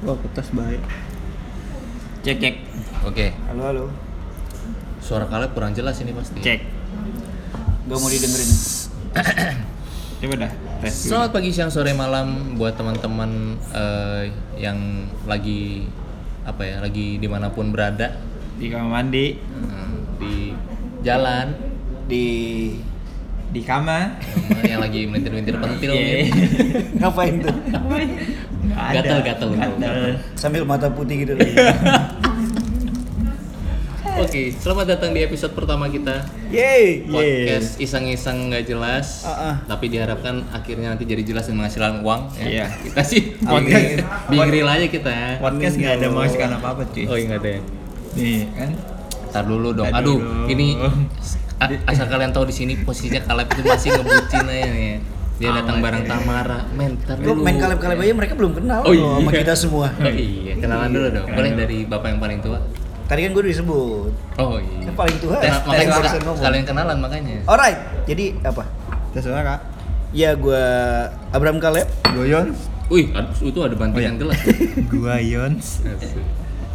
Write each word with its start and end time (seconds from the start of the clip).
Wah, 0.00 0.16
kertas 0.16 0.48
baik. 0.56 0.80
Cek 2.24 2.36
cek. 2.40 2.54
Oke, 3.04 3.32
Halo 3.48 3.62
halo. 3.68 3.84
suara 5.00 5.28
kalian 5.28 5.52
kurang 5.52 5.72
jelas 5.76 6.00
ini 6.00 6.16
pasti. 6.16 6.40
Cek. 6.40 6.60
Gak 7.88 7.98
mau 8.00 8.08
didengerin. 8.08 8.50
Coba 10.20 10.34
dah. 10.36 10.52
Tes. 10.84 11.08
Selamat 11.08 11.30
pagi, 11.36 11.52
siang, 11.52 11.68
sore, 11.72 11.92
malam 11.92 12.56
buat 12.56 12.76
teman-teman 12.76 13.60
eh, 13.72 14.32
yang 14.56 15.08
lagi 15.28 15.84
apa 16.44 16.64
ya, 16.64 16.76
lagi 16.80 17.20
di 17.20 17.28
mana 17.28 17.52
pun 17.52 17.68
berada 17.68 18.16
Di 18.56 18.72
kamar 18.72 19.04
mandi, 19.04 19.36
eh, 19.36 19.92
di 20.16 20.34
jalan, 21.04 21.52
Di 22.08 22.26
di 23.50 23.60
kamar. 23.60 24.14
yang 24.62 24.78
lagi 24.78 25.04
melintir-melintir 25.04 25.56
pentil 25.56 25.90
Iya. 25.90 26.16
gitu. 26.24 26.38
ngapain 27.00 27.34
tuh? 27.40 27.54
Gatal-gatal. 28.70 29.48
Gatal. 29.52 29.94
Sambil 30.34 30.62
mata 30.62 30.86
putih 30.88 31.26
gitu. 31.26 31.34
Oke, 34.20 34.52
selamat 34.52 34.86
datang 34.90 35.10
di 35.10 35.24
episode 35.24 35.50
pertama 35.50 35.88
kita 35.88 36.20
Yeay. 36.46 37.08
podcast 37.08 37.80
iseng-iseng 37.80 38.52
nggak 38.52 38.68
jelas, 38.68 39.24
Ah, 39.24 39.32
ah. 39.32 39.54
tapi 39.64 39.88
diharapkan 39.88 40.44
akhirnya 40.50 40.92
nanti 40.92 41.08
jadi 41.08 41.24
jelas 41.24 41.48
dan 41.48 41.56
menghasilkan 41.56 42.04
uang. 42.04 42.28
ya. 42.36 42.44
Iya. 42.44 42.66
Kita 42.84 43.00
sih 43.00 43.32
Amin. 43.48 44.04
bingril 44.28 44.68
aja 44.68 44.84
kita. 44.84 45.08
ya. 45.08 45.30
Podcast 45.40 45.74
nggak 45.74 45.94
ada 45.96 46.06
menghasilkan 46.10 46.50
apa-apa 46.52 46.82
cuy. 46.92 47.04
Oh 47.06 47.16
iya 47.16 47.26
nggak 47.26 47.40
ada. 47.40 47.50
ya? 47.50 47.60
Nih 48.12 48.40
kan. 48.52 48.70
Ntar 49.30 49.44
dulu 49.46 49.68
dong. 49.72 49.88
Aduh, 49.88 50.18
dulu. 50.18 50.44
ini 50.46 50.66
asal 51.60 52.06
kalian 52.06 52.30
tahu 52.30 52.44
di 52.44 52.54
sini 52.54 52.72
posisinya 52.78 53.20
Kaleb 53.22 53.46
itu 53.48 53.62
masih 53.62 53.88
ngebucin 53.92 54.44
aja 54.44 54.68
nih. 54.68 54.96
Dia 55.36 55.50
datang 55.54 55.80
bareng 55.80 56.04
Tamara. 56.04 56.68
Men, 56.70 56.96
ntar 56.98 57.16
Gue 57.16 57.32
dulu. 57.32 57.40
main 57.40 57.56
kaleb-kaleb 57.56 57.96
aja 57.98 58.12
mereka 58.12 58.32
belum 58.34 58.52
kenal 58.54 58.80
Oh, 58.82 58.92
loh 58.92 59.16
sama 59.16 59.30
iya. 59.30 59.40
kita 59.40 59.54
semua. 59.54 59.88
Oh 59.90 60.08
iya, 60.10 60.52
kenalan 60.54 60.90
dulu 60.90 61.06
dong. 61.10 61.26
Boleh 61.26 61.50
dari 61.54 61.78
bapak 61.82 62.08
yang 62.08 62.20
paling 62.20 62.38
tua? 62.40 62.58
Tadi 63.06 63.20
kan 63.20 63.30
gue 63.30 63.42
udah 63.42 63.50
disebut. 63.50 64.12
Oh 64.36 64.56
iya. 64.56 64.76
Yang 64.84 64.96
paling 64.96 65.16
tua. 65.16 65.36
Tes, 65.38 65.48
Tes 65.48 65.64
makanya 65.64 66.20
ngomong. 66.20 66.36
sekalian 66.36 66.64
kenalan 66.64 66.96
makanya. 66.98 67.36
Alright. 67.44 67.78
Jadi 68.04 68.24
apa? 68.40 68.62
Tes 69.10 69.24
suara. 69.24 69.54
Ya 70.12 70.36
gue 70.36 70.64
Abraham 71.30 71.56
Kaleb. 71.56 71.88
Goyon. 72.06 72.52
Wih, 72.90 73.06
itu 73.40 73.58
ada 73.60 73.72
bantingan 73.72 73.96
Oh, 73.96 74.02
iya. 74.12 74.20
gelas. 74.20 74.40
Gua 74.92 75.14
Yons. 75.16 75.66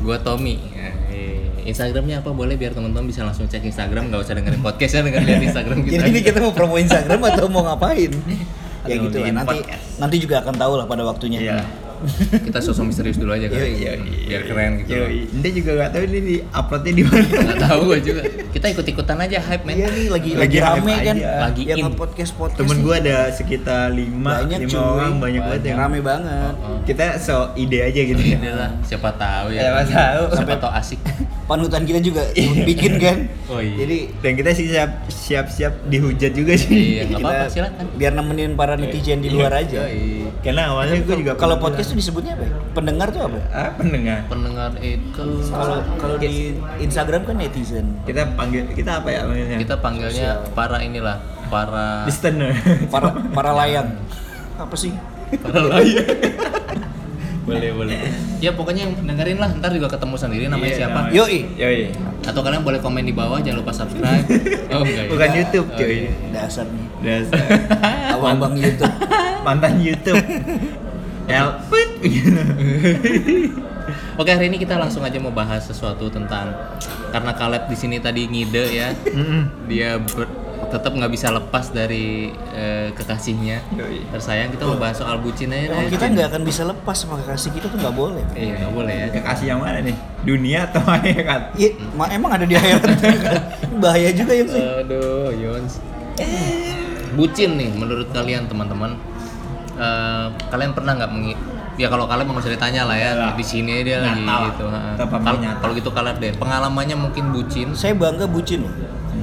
Gua 0.06 0.22
Tommy. 0.22 0.61
Eh, 1.09 1.66
Instagramnya 1.66 2.22
apa 2.22 2.30
boleh 2.30 2.53
biar 2.53 2.78
teman-teman 2.78 3.09
bisa 3.09 3.25
langsung 3.25 3.50
cek 3.50 3.66
Instagram 3.66 4.14
nggak 4.14 4.22
usah 4.22 4.38
dengerin 4.38 4.61
podcastnya 4.61 5.02
dengerin 5.09 5.25
lihat 5.25 5.44
Instagram 5.50 5.78
kita. 5.81 5.94
Jadi 5.98 6.09
ini 6.14 6.22
kita 6.22 6.38
mau 6.38 6.53
promo 6.53 6.78
Instagram 6.78 7.20
atau 7.25 7.50
mau 7.50 7.66
ngapain? 7.66 8.14
ya 8.89 8.95
gitu 9.02 9.17
lah. 9.17 9.33
Nanti 9.33 9.58
podcast. 9.66 9.86
nanti 9.98 10.16
juga 10.22 10.36
akan 10.45 10.53
tahu 10.53 10.73
lah 10.78 10.86
pada 10.86 11.03
waktunya. 11.09 11.39
Iya. 11.42 11.66
Kita 12.45 12.59
sosok 12.61 12.89
misterius 12.89 13.17
dulu 13.17 13.34
aja 13.34 13.48
kan. 13.50 13.58
Iya, 13.59 13.67
iya, 13.70 13.92
Biar 14.25 14.42
keren 14.45 14.72
gitu. 14.81 14.95
Yoi. 14.95 15.20
Ente 15.30 15.50
juga 15.52 15.72
gak 15.80 15.89
tahu 15.92 16.03
ini 16.08 16.20
di 16.22 16.36
uploadnya 16.45 16.94
di 16.94 17.03
mana. 17.03 17.25
Nggak 17.25 17.59
tahu 17.61 17.80
gua 17.86 18.00
juga. 18.00 18.22
Kita 18.56 18.66
ikut-ikutan 18.72 19.17
aja 19.20 19.38
hype 19.42 19.64
men. 19.64 19.75
Iya 19.75 19.88
nih 19.92 20.06
lagi 20.08 20.30
Lagi 20.33 20.39
lagi 20.39 20.58
rame 20.61 20.94
kan. 20.95 21.16
aja. 21.16 21.31
Lagi 21.50 21.64
yang 21.66 21.78
in. 21.80 21.94
podcast 21.94 22.31
podcast. 22.33 22.59
Temen 22.61 22.78
gua 22.81 22.95
ada 22.98 23.17
sekitar 23.30 23.92
lima, 23.92 24.44
banyak 24.44 24.59
lima 24.66 24.72
cuy. 24.72 24.81
orang 24.81 25.14
banyak 25.20 25.42
banget 25.44 25.64
yang 25.66 25.78
Rame 25.78 26.00
banget. 26.00 26.53
Oh, 26.61 26.67
oh. 26.72 26.80
kita 26.88 27.06
so 27.20 27.52
ide 27.53 27.80
aja 27.83 28.02
gitu 28.02 28.22
ya. 28.22 28.38
Ide 28.39 28.52
lah, 28.53 28.72
siapa 28.81 29.09
tahu 29.16 29.48
ya. 29.52 29.61
Siapa 29.66 29.81
tahu. 29.88 30.23
Siapa 30.39 30.56
tahu 30.61 30.72
asik. 30.72 31.00
Panutan 31.45 31.85
kita 31.85 32.01
juga 32.01 32.25
bikin 32.65 32.97
kan. 32.97 33.17
Oh 33.45 33.61
iya. 33.61 33.85
Jadi 33.85 33.97
Dan 34.17 34.31
kita 34.33 34.49
sih 34.51 34.65
siap 34.65 34.91
siap 35.07 35.45
siap 35.47 35.73
dihujat 35.85 36.33
juga 36.33 36.57
sih. 36.57 36.97
Iya, 36.97 37.03
kita 37.05 37.21
apa-apa 37.21 37.45
silakan. 37.47 37.85
biar 37.93 38.11
nemenin 38.13 38.52
para 38.53 38.73
netizen 38.73 39.21
di 39.21 39.29
luar 39.29 39.53
aja. 39.53 39.85
Yoi. 39.85 40.25
Karena 40.41 40.73
awalnya 40.73 40.97
gue 40.99 41.15
juga 41.15 41.33
Kalau 41.35 41.57
podcast 41.57 41.89
tuh 41.89 41.97
disebutnya 41.97 42.33
apa? 42.33 42.43
ya? 42.43 42.52
Pendengar 42.71 43.07
tuh 43.09 43.21
apa? 43.23 43.37
ah 43.47 43.69
pendengar. 43.73 44.25
Pendengar 44.25 44.71
itu 44.79 45.25
Kalau 45.45 45.77
kalau 45.97 46.15
di 46.17 46.57
Instagram 46.79 47.21
kan 47.23 47.35
netizen. 47.37 47.93
Kita 48.03 48.25
panggil 48.33 48.65
kita 48.73 49.02
apa 49.02 49.09
ya 49.09 49.21
panggilnya? 49.23 49.57
kita 49.61 49.75
panggilnya 49.77 50.30
para 50.52 50.77
inilah, 50.81 51.17
para 51.47 52.09
listener. 52.09 52.58
Para 52.89 53.14
para 53.30 53.52
layang. 53.53 53.93
Apa 54.58 54.73
sih? 54.73 54.89
para 55.41 55.61
layar. 55.61 56.05
boleh 57.45 57.70
boleh. 57.72 57.98
Ya 58.39 58.52
pokoknya 58.52 58.82
yang 58.83 58.94
dengerin 59.00 59.38
lah, 59.38 59.50
ntar 59.54 59.70
juga 59.70 59.86
ketemu 59.88 60.16
sendiri 60.16 60.45
namanya 60.45 60.66
Iya, 60.67 60.80
siapa. 60.82 60.98
namanya. 61.00 61.16
Yoi. 61.16 61.39
Yoi. 61.56 61.80
Atau 62.22 62.42
kalian 62.42 62.61
boleh 62.61 62.80
komen 62.80 63.02
di 63.02 63.14
bawah, 63.14 63.38
jangan 63.38 63.61
lupa 63.61 63.72
subscribe. 63.72 64.26
Oh 64.73 64.82
enggak. 64.82 64.98
ya? 64.98 65.08
Bukan 65.08 65.30
YouTube, 65.32 65.67
Oh, 65.67 65.78
cuy. 65.78 65.88
iya. 65.88 66.11
Dasar 66.32 66.66
nih. 66.66 66.86
Dasar. 67.00 67.45
Abang-abang 68.17 68.54
YouTube. 68.56 68.94
Mantan 69.42 69.73
YouTube. 69.78 70.20
Elpit. 71.28 71.89
Oke 74.16 74.30
hari 74.30 74.48
ini 74.48 74.58
kita 74.58 74.76
langsung 74.76 75.02
aja 75.02 75.17
mau 75.17 75.30
bahas 75.30 75.62
sesuatu 75.62 76.08
tentang 76.08 76.54
karena 77.10 77.32
Kaleb 77.32 77.66
di 77.66 77.76
sini 77.76 77.98
tadi 77.98 78.26
ngide 78.26 78.64
ya, 78.70 78.89
dia 79.66 79.98
ber- 79.98 80.32
tetap 80.75 80.91
nggak 80.91 81.08
bisa 81.08 81.31
lepas 81.31 81.71
dari 81.71 82.27
eh, 82.52 82.91
kekasihnya 82.91 83.63
Yoi. 83.71 84.03
tersayang. 84.11 84.52
Kita 84.52 84.67
mau 84.67 84.75
bahas 84.75 84.99
soal 84.99 85.15
bucin 85.17 85.47
aja. 85.49 85.71
Deh. 85.71 85.87
kita 85.87 86.11
nggak 86.11 86.27
akan 86.30 86.43
bisa 86.43 86.61
lepas 86.63 86.95
sama 86.99 87.15
kekasih 87.23 87.55
kita 87.55 87.71
tuh 87.71 87.80
nggak 87.80 87.95
boleh. 87.95 88.23
Iya 88.36 88.53
nggak 88.59 88.73
boleh 88.75 88.93
ya. 88.93 89.08
Kekasih 89.15 89.45
yang 89.47 89.59
mana 89.59 89.80
nih? 89.80 89.95
Dunia 90.21 90.67
atau 90.67 90.83
akhirat? 90.95 91.55
Iya, 91.55 91.69
ma- 91.95 92.11
emang 92.11 92.35
ada 92.35 92.43
di 92.43 92.53
akhirat. 92.53 92.83
Bahaya 93.81 94.11
juga 94.11 94.33
ya 94.33 94.45
sih. 94.45 94.59
Aduh, 94.59 95.31
Yons. 95.31 95.80
Bucin 97.15 97.55
nih 97.55 97.71
menurut 97.71 98.11
kalian 98.11 98.45
teman-teman. 98.45 98.99
Eh, 99.75 100.25
kalian 100.47 100.71
pernah 100.71 100.95
nggak 100.95 101.11
mengi 101.11 101.35
Ya 101.75 101.91
kalau 101.91 102.08
kalian 102.08 102.31
mau 102.31 102.39
ditanya 102.39 102.87
lah 102.87 102.95
ya 102.95 103.11
Iyalah. 103.11 103.31
di 103.35 103.43
sini 103.43 103.83
dia 103.83 103.99
lagi 103.99 104.23
Nyata. 104.23 104.47
gitu. 104.47 104.65
ha. 104.71 104.95
Tetap 104.95 105.19
Kalau 105.59 105.73
gitu 105.75 105.89
kalian 105.91 106.15
deh 106.23 106.31
pengalamannya 106.31 106.95
mungkin 106.95 107.35
bucin. 107.35 107.75
Saya 107.75 107.91
bangga 107.91 108.31
bucin 108.31 108.64
loh. 108.64 108.71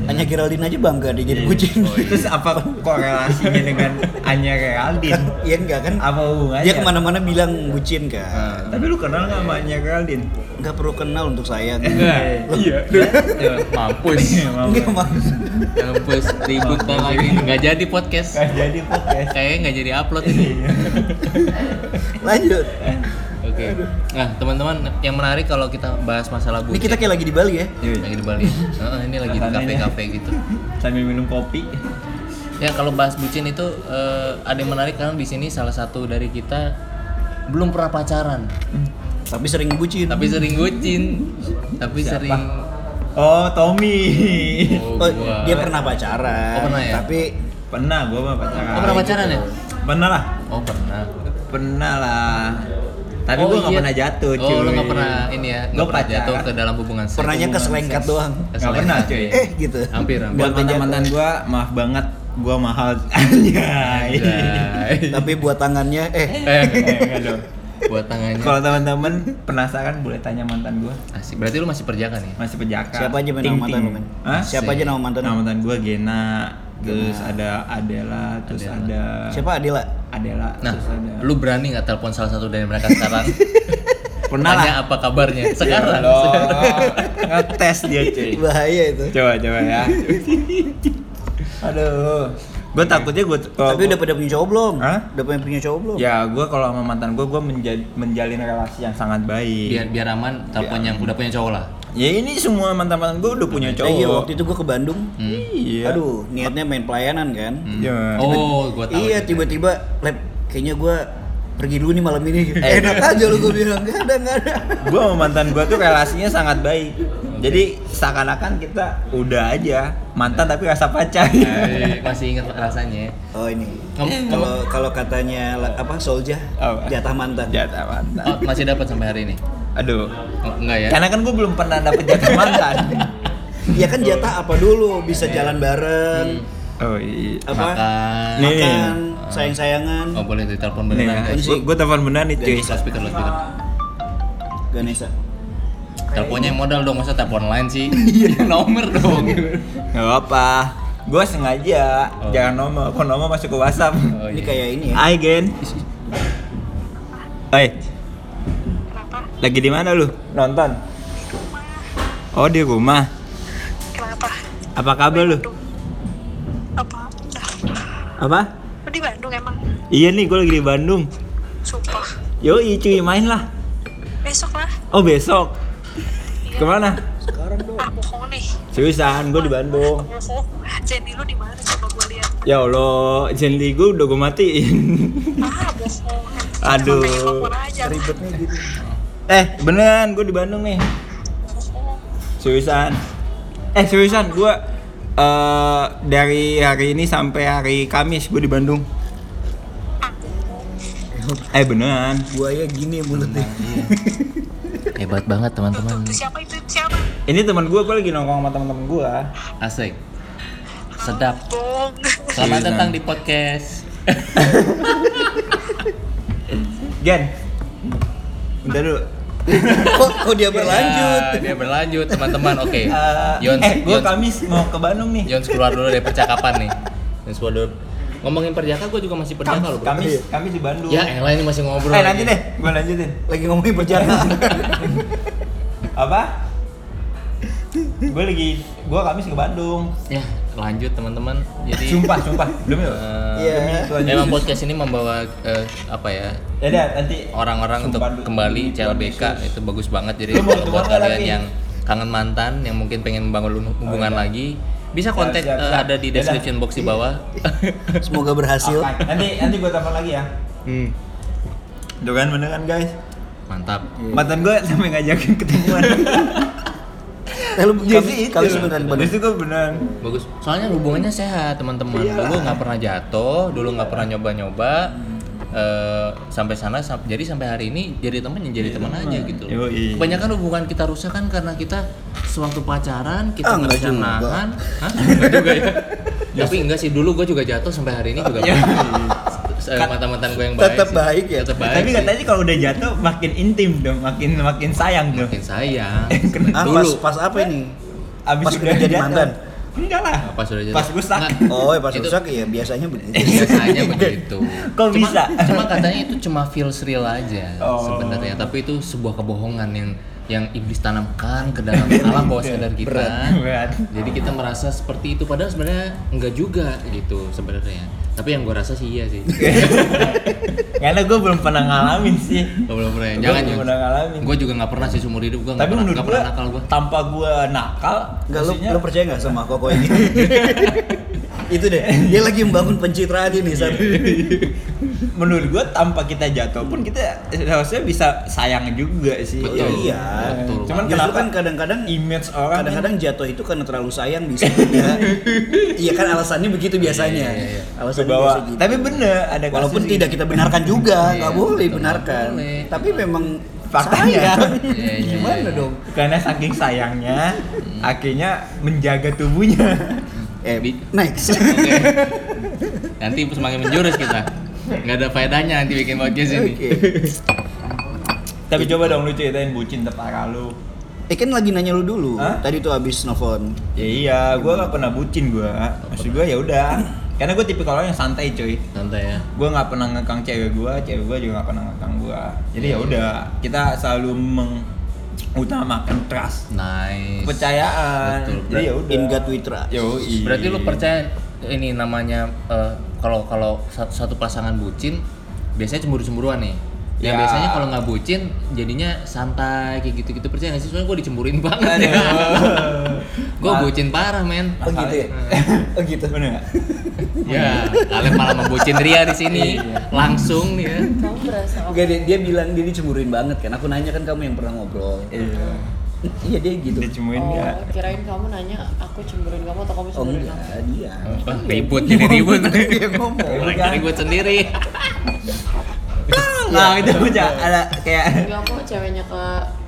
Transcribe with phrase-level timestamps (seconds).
[0.02, 1.86] Hanya Geraldine aja bangga dia jadi bucin.
[1.86, 2.06] Oh, iya.
[2.10, 2.50] Terus apa
[2.82, 3.90] korelasinya dengan
[4.26, 5.22] Anya Geraldine?
[5.46, 5.94] Iya enggak kan?
[5.98, 6.64] Apa hubungannya?
[6.64, 8.22] Dia ke mana-mana bilang bucin kan.
[8.30, 10.24] Nah, Tapi lu kenal nggak sama Anya Geraldine?
[10.62, 11.78] Nggak perlu kenal untuk saya.
[11.82, 12.78] Iya.
[12.86, 14.22] ya, mampus.
[14.46, 15.38] Enggak maksud.
[15.74, 17.28] mampus ribut lagi.
[17.42, 18.30] Nggak jadi podcast.
[18.38, 19.28] Gak jadi podcast.
[19.34, 20.48] Kayaknya nggak jadi upload ini.
[22.22, 22.66] Lanjut.
[23.52, 23.66] Oke.
[24.12, 26.82] Nah teman-teman yang menarik kalau kita bahas masalah Ini bucin.
[26.82, 27.66] kita kayak lagi di Bali ya.
[27.82, 28.44] lagi di Bali.
[28.48, 30.30] Heeh, ini lagi di kafe-kafe gitu.
[30.80, 31.68] Sambil minum kopi.
[32.58, 36.30] Ya kalau bahas bucin itu eh, ada yang menarik karena di sini salah satu dari
[36.30, 36.72] kita
[37.50, 38.46] belum pernah pacaran,
[39.26, 40.06] Tapi sering bucin.
[40.06, 41.02] tapi sering bucin,
[41.74, 42.22] tapi Siapa?
[42.22, 42.40] sering
[43.12, 43.98] Oh, Tommy.
[44.80, 45.10] Oh, Oh,
[45.44, 46.54] dia pernah pacaran.
[46.56, 46.92] Oh, pernah ya?
[47.02, 47.20] Tapi
[47.66, 48.68] Pernah gua mah pacaran.
[48.68, 49.40] Oh, pernah pacaran ya?
[49.82, 50.22] Pernah lah.
[50.48, 51.00] Oh pernah.
[51.48, 52.44] Pernah lah.
[53.22, 53.78] Tapi Oh, gua nggak iya.
[53.78, 54.46] pernah jatuh, cuy.
[54.48, 57.18] Oh lu nggak pernah ini ya, nggak Gua pernah jatuh ke dalam hubungan seks.
[57.18, 58.32] pernahnya keselengkat doang.
[58.50, 59.24] Nggak pernah, cuy.
[59.38, 59.78] Eh gitu.
[59.88, 60.38] Hampir, hampir.
[60.38, 62.06] Buat mantan-mantan gua, maaf banget,
[62.36, 62.90] gua mahal.
[63.14, 64.10] Anjay.
[64.12, 64.96] Anjay.
[65.10, 67.40] Tapi buat tangannya eh eh, Eh, enggak dong.
[67.84, 68.38] buat tangannya.
[68.38, 69.12] Kalau teman-teman
[69.42, 70.94] penasaran boleh tanya mantan gua.
[71.12, 71.34] Asik.
[71.36, 72.32] Berarti lu masih perjaka nih?
[72.36, 72.94] Masih pejaka.
[72.96, 73.90] siapa aja nama mantan lu?
[74.22, 74.40] Hah?
[74.40, 75.20] Siapa aja nama mantan?
[75.20, 75.38] Nama lu?
[75.40, 76.22] mantan gua Gena,
[76.82, 78.82] terus ada Adela, terus Adela.
[78.82, 79.82] ada Siapa Adila?
[80.10, 83.24] Adela, Nah, terus ada lu berani nggak telepon salah satu dari mereka sekarang?
[84.32, 84.84] Pernah Tanya lah.
[84.88, 85.44] apa kabarnya?
[85.52, 86.00] Sekarang.
[86.00, 86.32] Loh,
[87.20, 88.32] ngetes dia cuy.
[88.40, 89.04] Bahaya itu.
[89.12, 89.82] Coba coba ya.
[91.68, 92.32] Aduh.
[92.72, 94.74] Gue takutnya gue Tapi udah pada punya cowok belum?
[94.80, 94.98] Hah?
[95.12, 95.96] Udah pada punya cowok belum?
[96.00, 97.40] Ya gue kalau sama mantan gue gue
[97.92, 99.68] menjalin relasi yang sangat baik.
[99.68, 101.64] Biar biar aman telepon yang udah punya cowok lah.
[101.92, 104.16] Ya ini semua mantan-mantan gue udah punya Eh, iya cowok.
[104.18, 105.00] waktu itu gua ke Bandung.
[105.14, 105.40] Hmm.
[105.52, 105.92] Iya.
[105.92, 107.54] Aduh, niatnya main pelayanan kan.
[107.60, 107.80] Hmm.
[107.80, 107.96] Iya.
[108.16, 108.96] Oh, gua tahu.
[108.96, 110.16] iya, tiba-tiba lab
[110.48, 110.96] kayaknya gua
[111.52, 112.48] pergi dulu nih malam ini.
[112.56, 112.80] Eh.
[112.80, 114.52] Enak aja lu gue bilang nggak ada nggak ada.
[114.82, 116.96] gue sama mantan gue tuh relasinya sangat baik
[117.42, 119.80] jadi seakan-akan kita udah aja
[120.12, 123.12] mantan tapi rasa pacar Eh, masih ingat rasanya ya.
[123.32, 123.66] Oh ini.
[123.92, 126.38] Ngom- Kalau kalau katanya apa Solja
[126.86, 127.46] jatah mantan.
[127.48, 129.34] jatah mantan Oh, masih dapat sampai hari ini?
[129.72, 130.04] aduh
[130.40, 130.88] Oh, enggak ya?
[130.88, 132.74] karena kan gue belum pernah dapet jatah mantan
[133.72, 136.42] Ya kan jatah apa dulu bisa jalan bareng.
[136.78, 137.62] oh iya Apa?
[137.64, 138.34] Makan.
[138.38, 138.58] Nih.
[138.58, 138.94] Makan,
[139.28, 140.06] sayang-sayangan.
[140.12, 143.34] Oh, boleh ditelepon beneran gue telepon beneran nih cuy speaker, speaker.
[144.70, 145.08] Ganesha.
[146.12, 147.88] Teleponnya yang modal dong, masa telepon lain sih?
[148.44, 149.24] Nomor dong.
[149.92, 150.48] nggak apa
[151.02, 152.30] gue sengaja Oh.
[152.30, 154.42] jangan nomor kok nomor masuk ke WhatsApp Oh, Ini iya.
[154.42, 154.94] kayak ini ya.
[154.94, 155.44] Hai Gen
[157.50, 157.66] Hai
[158.86, 159.18] Kenapa?
[159.36, 160.70] lagi di mana lu nonton
[162.32, 163.04] oh di rumah
[163.92, 164.30] Kenapa?
[164.72, 165.36] apa kabar lu.
[166.72, 167.00] Apa?
[167.12, 167.46] Udah.
[168.22, 168.40] apa
[168.80, 169.56] Lu di Bandung emang?
[169.90, 171.02] iya nih gue lagi di Bandung
[171.60, 172.06] Sumpah.
[172.40, 173.44] Yoi cuy main lah
[174.22, 174.70] Besok lah.
[174.88, 175.52] Oh besok
[176.62, 176.94] Ke mana?
[177.74, 178.46] Ah, bohong nih.
[178.70, 180.06] Seriusan, gue di Bandung.
[180.86, 181.58] Jenny lu di mana?
[181.58, 182.30] Coba gue lihat.
[182.46, 184.78] Ya Allah, Zenly gue udah gue matiin
[185.42, 186.22] Ah, bohong.
[186.62, 187.02] Aduh.
[187.66, 188.54] Ribetnya gitu.
[189.26, 190.78] Eh beneran, gue di Bandung nih.
[192.38, 192.94] Seriusan
[193.74, 194.52] Eh seriusan, gue
[195.18, 198.86] eh dari hari ini sampai hari Kamis gue di Bandung
[201.50, 203.50] Eh beneran Buaya gini mulutnya.
[205.02, 206.06] Hebat banget teman-teman.
[206.06, 206.54] Siapa itu?
[206.70, 206.94] Siapa?
[207.26, 209.10] Ini teman gue, gue lagi nongkrong sama teman-teman gue
[209.58, 209.98] Asik.
[210.94, 211.42] Sedap.
[212.30, 212.62] Selamat Seriusan.
[212.70, 213.82] datang di podcast.
[217.02, 217.34] Gen
[218.62, 219.02] Bentar dulu
[219.98, 221.22] kok, kok dia berlanjut?
[221.34, 222.62] Ya, dia berlanjut teman-teman.
[222.62, 222.86] Oke.
[222.86, 226.70] Eh, Yons, eh gue Kamis mau ke Bandung nih Yons keluar dulu dari percakapan nih.
[227.26, 227.74] Yons keluar dulu.
[228.22, 229.78] Ngomongin perjaka, gue juga masih perjaka loh.
[229.82, 229.86] bro.
[229.86, 231.90] Kamis, Kamis di Bandung Ya, elah ini masih ngobrol.
[231.90, 234.26] Eh nanti deh, gue lanjutin Lagi ngomongin perjalanan.
[236.06, 236.20] Apa?
[238.02, 240.22] gue lagi, gue Kamis ke Bandung Ya,
[240.54, 241.36] lanjut teman-teman.
[241.66, 242.92] Jadi Sumpah, sumpah, belum ya?
[243.42, 246.30] Demi Tuhan Memang podcast ini membawa eh, apa ya?
[246.62, 250.38] Ya nanti orang-orang untuk kembali CLBK itu bagus banget jadi
[250.70, 251.42] buat kalian yang
[251.82, 254.20] kangen mantan yang mungkin pengen membangun hubungan iya.
[254.22, 254.46] lagi
[254.92, 255.82] bisa kontak siap, siap.
[255.88, 256.16] ada di Yaudah.
[256.20, 257.12] description box di bawah
[258.04, 258.76] Semoga berhasil.
[258.76, 260.24] Oke, Nanti, nanti gue telepon lagi ya
[260.68, 260.88] hmm.
[262.02, 262.90] Tuh kan, bener kan guys?
[263.50, 265.82] mantap Mantan gue sampai ngajakin ketemuan
[267.52, 269.04] Eh, lu Jadi kami sebenarnya bener.
[269.04, 274.06] Jadi gue beneran bagus soalnya hubungannya sehat teman-teman dulu nggak pernah jatuh dulu nggak pernah
[274.16, 274.72] nyoba-nyoba
[275.52, 279.44] eh, sampai sana sam- jadi sampai hari ini jadi teman ya jadi teman aja gitu
[279.44, 279.84] Iya, Yoi.
[279.94, 281.84] kebanyakan hubungan kita rusak kan karena kita
[282.24, 284.00] sewaktu pacaran kita Ah, nggak bisa juga.
[284.18, 284.48] nahan
[284.82, 284.90] Hah?
[284.90, 285.52] Juga
[286.32, 288.56] ya tapi enggak sih dulu gue juga jatuh sampai hari ini juga Iya.
[289.62, 291.40] Eh, mantan-mantan gue yang baik Tetap baik ya?
[291.40, 291.94] tetap baik Tapi sih.
[291.94, 296.08] katanya kalau udah jatuh makin intim dong, makin makin sayang dong makin sayang
[296.50, 297.70] Ah, dulu pas, pas apa ini?
[298.24, 298.98] Abis Pas udah jadi jatuh.
[298.98, 299.28] mantan?
[299.72, 301.48] Enggak lah Pas udah jadi- Pas rusak Nggak.
[301.48, 303.12] Oh, ya pas Itu- rusak ya biasanya begitu.
[303.14, 304.36] biasanya begitu
[304.76, 305.22] Kok Cuma- bisa?
[305.42, 307.80] cuma katanya itu cuma feels real aja Oh.
[307.90, 309.90] sebenarnya tapi itu sebuah kebohongan yang
[310.24, 312.94] yang iblis tanamkan ke dalam alam bawah sadar kita
[313.34, 313.74] Berat.
[313.90, 318.72] jadi kita merasa seperti itu padahal sebenarnya enggak juga gitu sebenarnya tapi yang gue rasa
[318.72, 319.24] sih iya sih
[320.82, 324.20] Karena gue belum pernah ngalamin sih Gua belum pernah Gua jangan belum pernah ngalamin.
[324.26, 326.26] gue juga nggak pernah sih seumur hidup gue nggak Tapi pernah menurut nggak gue pernah
[326.28, 327.96] nakal gue tanpa gue nakal
[328.26, 329.86] Enggak lu, lu percaya nggak sama Koko ini?
[331.52, 333.76] itu deh, dia lagi membangun pencitraan ini saat
[335.12, 339.84] menurut gue tanpa kita jatuh pun kita harusnya bisa sayang juga sih Betul.
[339.84, 340.00] iya.
[340.42, 340.66] Betul.
[340.66, 344.96] Cuman Justru kenapa kan kadang-kadang image orang kadang-kadang jatuh itu karena terlalu sayang bisa juga.
[345.82, 347.28] iya kan alasannya begitu biasanya.
[347.28, 347.92] Iya, iya, iya.
[348.02, 348.56] Biasa gitu.
[348.58, 349.92] Tapi bener ada Walaupun gitu.
[349.98, 352.26] tidak kita benarkan juga, Iya, nggak boleh betul, benarkan.
[352.34, 352.58] boleh.
[352.66, 353.24] Tapi memang
[353.72, 354.20] Faktanya.
[354.36, 354.40] sayang.
[354.64, 355.50] Iya, iya, Gimana iya.
[355.54, 355.72] dong?
[355.92, 357.20] karena saking sayangnya
[357.80, 358.30] akhirnya
[358.64, 359.76] menjaga tubuhnya
[360.42, 361.30] Eh, Bi- next.
[361.34, 361.72] Oke.
[362.98, 364.20] Nanti semakin menjurus kita.
[364.68, 366.52] Nggak ada faedahnya nanti bikin podcast ini.
[366.52, 366.70] Oke.
[368.46, 370.52] tapi coba dong lu ceritain bucin terparah lu
[371.08, 372.20] Eh kan lagi nanya lu dulu.
[372.20, 372.36] Hah?
[372.38, 373.56] Tadi tuh abis nelfon.
[373.72, 377.92] ya iya gua gak pernah bucin gua maksud gua ya udah karena gue tipikal orang
[377.92, 379.18] yang santai cuy Santai ya.
[379.20, 382.20] gue nggak pernah ngekang cewek gue cewek gue juga nggak pernah ngekang gue
[382.50, 383.08] jadi Iya, ya udah
[383.38, 384.10] kita selalu
[385.32, 387.24] mengutamakan trust Nice.
[387.24, 388.40] kepercayaan Betul.
[388.52, 389.68] jadi ya udah In God we trust.
[389.70, 391.08] Yo, Berarti lu percaya
[391.42, 395.00] ini namanya eh, kalau kalau satu, satu pasangan bucin
[395.56, 396.54] biasanya cemburu-cemburuan nih.
[397.02, 397.18] Yang Ya.
[397.18, 398.20] biasanya kalau nggak bucin
[398.54, 400.70] jadinya santai kayak gitu-gitu percaya nggak sih?
[400.70, 401.92] Soalnya gue dicemburuin banget ya.
[403.42, 404.54] gue bucin parah men.
[404.62, 405.06] Oh gitu ya?
[405.76, 406.04] oh gitu.
[406.08, 406.46] bener nggak?
[407.22, 409.56] Ya, kalian malah membucin Ria di sini.
[409.90, 410.78] Langsung nih ya.
[410.98, 411.68] Kamu berasa apa?
[411.70, 413.50] Enggak dia, dia bilang dia dicemburuin banget kan.
[413.52, 415.00] Aku nanya kan kamu yang pernah ngobrol.
[415.08, 415.48] Iya.
[416.24, 416.78] iya dia gitu.
[416.78, 417.62] Dicemuin Oh, ya.
[417.70, 420.60] kirain kamu nanya aku cemburuin kamu atau kamu Oh cemburuin enggak, aku?
[420.68, 420.92] dia.
[421.22, 422.40] Wah, ribut jadi ribut.
[422.42, 423.16] Dia ngomong.
[423.72, 424.38] ribut sendiri.
[426.52, 429.22] Nah, itu aja ada kayak Enggak kok ceweknya ke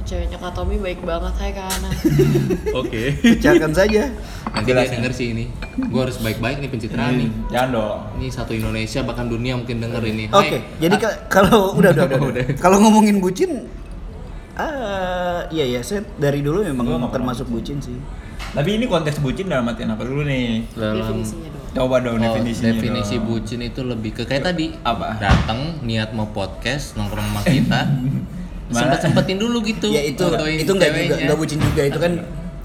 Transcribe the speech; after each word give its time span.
ceweknya 0.05 0.37
Kak 0.37 0.53
Tommy 0.53 0.77
baik 0.77 1.01
banget 1.01 1.33
hai 1.35 1.51
Kak 1.51 1.65
Ana. 1.67 1.91
Oke. 2.81 3.03
Pecahkan 3.17 3.73
saja. 3.73 4.13
Nanti 4.53 4.71
dia 4.71 4.85
denger 4.85 5.13
sih 5.13 5.33
ini. 5.33 5.45
Gua 5.89 6.05
harus 6.05 6.21
baik-baik 6.21 6.61
nih 6.61 6.69
pencitraan 6.69 7.17
nih. 7.17 7.31
Jangan 7.49 7.69
dong. 7.73 7.99
Ini 8.17 8.27
satu 8.29 8.53
Indonesia 8.53 9.01
bahkan 9.01 9.27
dunia 9.27 9.57
mungkin 9.57 9.81
denger 9.81 10.03
ini. 10.05 10.25
Hai. 10.29 10.37
Oke, 10.37 10.57
jadi 10.77 10.97
ka- 11.01 11.19
kalau 11.27 11.73
udah 11.73 11.91
udah 11.91 12.05
udah. 12.13 12.21
Udah. 12.21 12.45
Kalau 12.55 12.79
ngomongin 12.79 13.19
bucin 13.19 13.65
ah 14.55 15.43
iya 15.51 15.67
ya, 15.67 15.81
saya 15.83 16.07
dari 16.15 16.39
dulu 16.39 16.63
memang 16.63 16.87
termasuk 17.11 17.49
bucin 17.49 17.81
sih. 17.81 17.97
Tapi 18.55 18.79
ini 18.79 18.87
konteks 18.87 19.19
bucin 19.19 19.51
dalam 19.51 19.67
artian 19.67 19.91
apa 19.91 20.05
dulu 20.05 20.23
nih? 20.23 20.69
dalam. 20.77 21.17
Coba 21.75 21.99
dong 21.99 22.17
Oh, 22.17 22.23
definisinya. 22.23 22.71
definisi 22.71 23.15
dong. 23.15 23.27
bucin 23.29 23.61
itu 23.61 23.81
lebih 23.83 24.11
ke 24.13 24.23
kayak 24.23 24.47
tadi 24.47 24.71
Apa? 24.81 25.19
datang 25.19 25.83
niat 25.83 26.11
mau 26.11 26.27
podcast 26.29 26.95
nongkrong 26.95 27.27
sama 27.27 27.43
kita 27.43 27.81
sempet 28.73 28.99
sempetin 29.01 29.37
dulu 29.37 29.59
gitu 29.61 29.87
Ya 29.89 30.03
itu 30.03 30.23
itu 30.49 30.71
enggak 30.71 30.91
juga 30.93 31.15
enggak 31.21 31.37
bucin 31.37 31.59
juga 31.59 31.83
itu 31.85 31.99
kan 31.99 32.13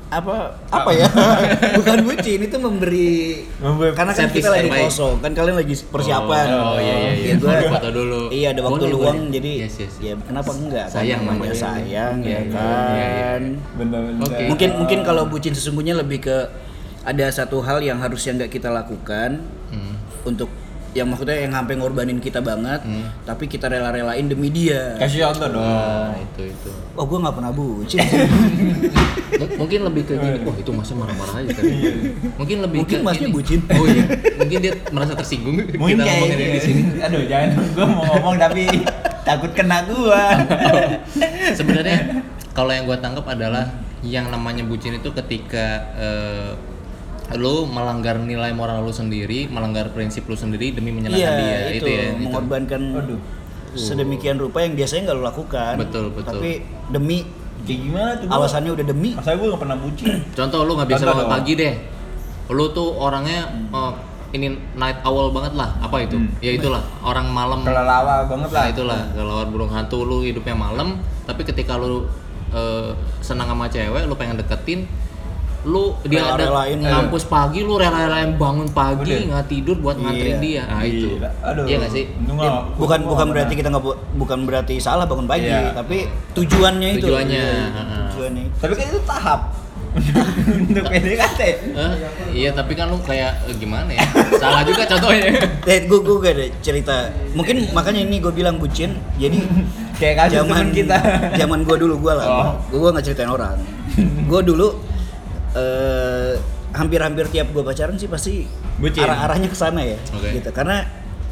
apa 0.09 0.57
apa 0.67 0.89
ya 0.91 1.05
bukan 1.77 2.01
bucin 2.01 2.41
itu 2.41 2.57
memberi 2.57 3.45
Memberi 3.55 3.93
karena 3.93 4.09
kan 4.11 4.25
kita 4.27 4.49
lagi 4.49 4.65
kosong 4.71 5.21
kan 5.21 5.31
kalian 5.31 5.53
lagi 5.55 5.75
persiapan 5.83 6.45
oh, 6.49 6.77
iya 6.77 6.95
iya 6.95 7.11
iya 7.13 7.27
Ya, 7.27 7.35
gua- 7.35 7.69
foto 7.71 7.89
dulu 7.91 8.21
iya 8.29 8.47
ada 8.49 8.61
waktu 8.63 8.83
Boleh, 8.83 8.93
luang 8.95 9.17
boleh. 9.19 9.31
jadi 9.31 9.51
yes, 9.59 9.75
yes. 9.79 9.93
ya 9.99 10.13
kenapa 10.19 10.49
enggak 10.51 10.85
kan 10.87 10.97
Sayang 10.97 11.21
namanya 11.23 11.37
namanya. 11.45 11.53
sayang 11.55 12.15
Iya, 12.19 12.25
ya 12.25 12.39
iya, 12.41 12.41
kan 12.49 12.89
iya, 12.89 13.05
iya. 13.05 13.33
Bener-bener. 13.71 14.21
Oke. 14.23 14.43
mungkin 14.47 14.69
mungkin 14.77 14.99
kalau 15.03 15.23
bucin 15.25 15.53
sesungguhnya 15.53 15.93
lebih 15.95 16.19
ke 16.23 16.37
ada 17.01 17.25
satu 17.29 17.59
hal 17.59 17.79
yang 17.79 17.97
harusnya 17.97 18.35
nggak 18.35 18.51
kita 18.51 18.69
lakukan 18.69 19.39
Hmm. 19.69 19.95
untuk 20.23 20.49
yang 20.89 21.05
maksudnya 21.05 21.37
yang 21.37 21.53
sampai 21.53 21.75
ngorbanin 21.75 22.17
kita 22.17 22.41
banget 22.41 22.81
Hmm. 22.81 23.05
tapi 23.23 23.45
kita 23.45 23.67
rela-relain 23.67 24.25
demi 24.25 24.49
dia 24.49 24.97
kasih 24.97 25.21
contoh 25.23 25.53
dong. 25.53 25.61
nah 25.61 26.17
itu 26.17 26.49
itu 26.49 26.69
oh 26.91 27.05
gue 27.05 27.17
nggak 27.19 27.35
pernah 27.35 27.51
bucin 27.51 28.01
M- 29.39 29.53
mungkin 29.55 29.79
lebih 29.85 30.03
ke 30.03 30.13
gini 30.15 30.41
wah 30.41 30.55
itu 30.55 30.71
masnya 30.71 30.95
marah-marah 30.97 31.35
aja 31.37 31.49
tadi 31.53 31.77
mungkin 32.33 32.57
lebih 32.59 32.77
Mungkin 32.81 32.97
ke 32.97 33.05
masnya 33.05 33.27
gini. 33.27 33.35
bucin. 33.37 33.59
oh 33.69 33.85
iya 33.85 34.03
mungkin 34.35 34.57
dia 34.59 34.73
merasa 34.89 35.13
tersinggung 35.13 35.55
Mungkin 35.71 35.77
kita 35.93 36.01
kayak 36.01 36.17
ngomongin 36.17 36.33
ini. 36.33 36.41
dia 36.41 36.49
di 36.51 36.61
sini 36.63 36.81
Aduh, 36.99 37.21
jangan 37.23 37.49
gua 37.71 37.85
mau 37.87 38.03
ngomong 38.09 38.35
tapi 38.37 38.63
takut 39.21 39.51
kena 39.53 39.77
gua. 39.85 40.23
sebenarnya 41.53 42.25
kalau 42.51 42.71
yang 42.71 42.83
gue 42.83 42.97
tangkap 42.97 43.25
adalah 43.25 43.65
yang 44.01 44.27
namanya 44.27 44.63
bucin 44.63 44.95
itu 44.95 45.13
ketika 45.13 45.65
eh, 45.93 46.49
lu 47.37 47.69
melanggar 47.69 48.17
nilai 48.17 48.49
moral 48.57 48.81
lu 48.81 48.89
sendiri, 48.89 49.45
melanggar 49.51 49.93
prinsip 49.93 50.25
lu 50.25 50.33
sendiri 50.33 50.73
demi 50.73 50.89
menyenangkan 50.89 51.33
dia, 51.37 51.45
iya 51.45 51.57
itu, 51.77 51.85
itu 51.85 51.89
ya. 51.89 52.01
itu. 52.09 52.21
mengorbankan 52.25 52.81
Aduh. 53.05 53.19
sedemikian 53.77 54.41
rupa 54.41 54.65
yang 54.65 54.73
biasanya 54.73 55.13
nggak 55.13 55.17
lo 55.21 55.23
lakukan 55.29 55.73
Betul, 55.77 56.05
betul. 56.09 56.41
tapi 56.41 56.51
demi 56.89 57.21
Kayak 57.59 57.79
gimana 57.85 58.11
tuh? 58.17 58.27
alasannya 58.33 58.71
udah 58.71 58.85
demi 58.87 59.09
Masa 59.13 59.35
gua 59.35 59.47
gak 59.53 59.61
pernah 59.61 59.77
bucin. 59.77 60.05
Contoh 60.39 60.59
lu 60.65 60.71
nggak 60.79 60.89
bisa 60.89 61.03
bangun 61.05 61.27
pagi 61.27 61.53
deh, 61.59 61.73
lu 62.49 62.65
tuh 62.73 62.89
orangnya 62.97 63.45
eh, 63.51 63.91
ini 64.33 64.47
night 64.77 65.01
owl 65.05 65.29
banget 65.33 65.53
lah, 65.57 65.69
apa 65.81 66.05
itu? 66.05 66.17
Hmm. 66.17 66.29
Ya 66.41 66.55
itulah 66.55 66.81
orang 67.01 67.29
malam. 67.29 67.61
Kelelawar 67.61 68.25
banget 68.25 68.49
lah. 68.53 68.61
Nah 68.63 68.69
itulah 68.73 69.01
kalau 69.13 69.35
burung 69.49 69.69
hantu 69.73 70.05
lu 70.05 70.21
hidupnya 70.25 70.55
malam, 70.57 70.97
tapi 71.29 71.45
ketika 71.45 71.77
lu 71.77 72.09
eh, 72.55 72.95
senang 73.21 73.53
sama 73.53 73.69
cewek, 73.69 74.07
lu 74.09 74.15
pengen 74.17 74.39
deketin, 74.41 74.89
lu 75.61 75.91
dia 76.03 76.23
ada 76.23 76.39
Rela-relain. 76.41 76.79
ngampus 76.79 77.23
pagi, 77.25 77.59
lu 77.61 77.75
rela-relain 77.75 78.31
bangun 78.33 78.67
pagi 78.67 79.11
Udah. 79.11 79.27
nggak 79.29 79.45
tidur 79.47 79.75
buat 79.77 79.95
nganterin 79.95 80.35
Iya. 80.35 80.39
dia. 80.39 80.63
Nah 80.65 80.81
itu. 80.81 81.07
Aduh. 81.19 81.63
iya 81.65 81.75
nggak 81.77 81.91
sih? 81.91 82.05
Ya, 82.07 82.51
bukan 82.73 82.99
gua 83.01 83.09
bukan 83.11 83.27
berarti 83.29 83.53
kita 83.53 83.67
nggak 83.67 83.83
bu- 83.83 83.99
bukan 84.15 84.39
berarti 84.43 84.75
salah 84.77 85.03
bangun 85.03 85.25
pagi 85.25 85.45
Iya. 85.45 85.73
tapi 85.73 86.07
tujuannya 86.33 86.89
itu 86.93 87.05
Tujuannya, 87.05 87.43
Iya, 87.43 87.67
heeh. 87.69 88.03
tujuannya 88.09 88.43
Tapi 88.55 88.73
kan 88.73 88.85
itu 88.85 88.99
tahap 89.03 89.41
untuk 90.69 90.85
PDKT. 90.85 91.41
Iya 92.29 92.49
tapi 92.53 92.71
kan 92.73 92.87
lu 92.87 93.01
kayak 93.01 93.41
eh, 93.43 93.55
gimana 93.55 93.89
ya? 93.89 94.05
Salah 94.37 94.61
juga 94.61 94.85
contohnya. 94.85 95.33
Eh, 95.65 95.79
gue 95.83 95.99
gue 95.99 96.15
gak 96.19 96.33
ada 96.33 96.45
cerita. 96.61 96.95
Mungkin 97.33 97.69
makanya 97.71 98.01
ini 98.01 98.17
gue 98.17 98.29
bilang 98.29 98.57
bucin. 98.57 98.95
Jadi 99.15 99.41
Kayak 99.97 100.31
teman 100.31 100.71
kita. 100.71 100.95
zaman 101.35 101.61
gue 101.61 101.75
dulu 101.75 101.99
gue 101.99 102.13
lah. 102.15 102.25
Oh. 102.25 102.51
Gue 102.69 102.79
gue 102.79 102.89
nggak 102.91 103.03
ceritain 103.03 103.27
orang. 103.27 103.57
gue 103.99 104.41
dulu 104.45 104.67
eh, 105.53 106.33
hampir-hampir 106.69 107.25
tiap 107.29 107.49
gue 107.49 107.61
pacaran 107.61 107.95
sih 107.95 108.05
pasti 108.05 108.45
Bucin. 108.77 109.01
arah-arahnya 109.01 109.49
ke 109.49 109.57
sana 109.57 109.81
ya. 109.81 109.97
Oke. 110.11 110.37
Gitu. 110.37 110.49
Karena 110.49 110.85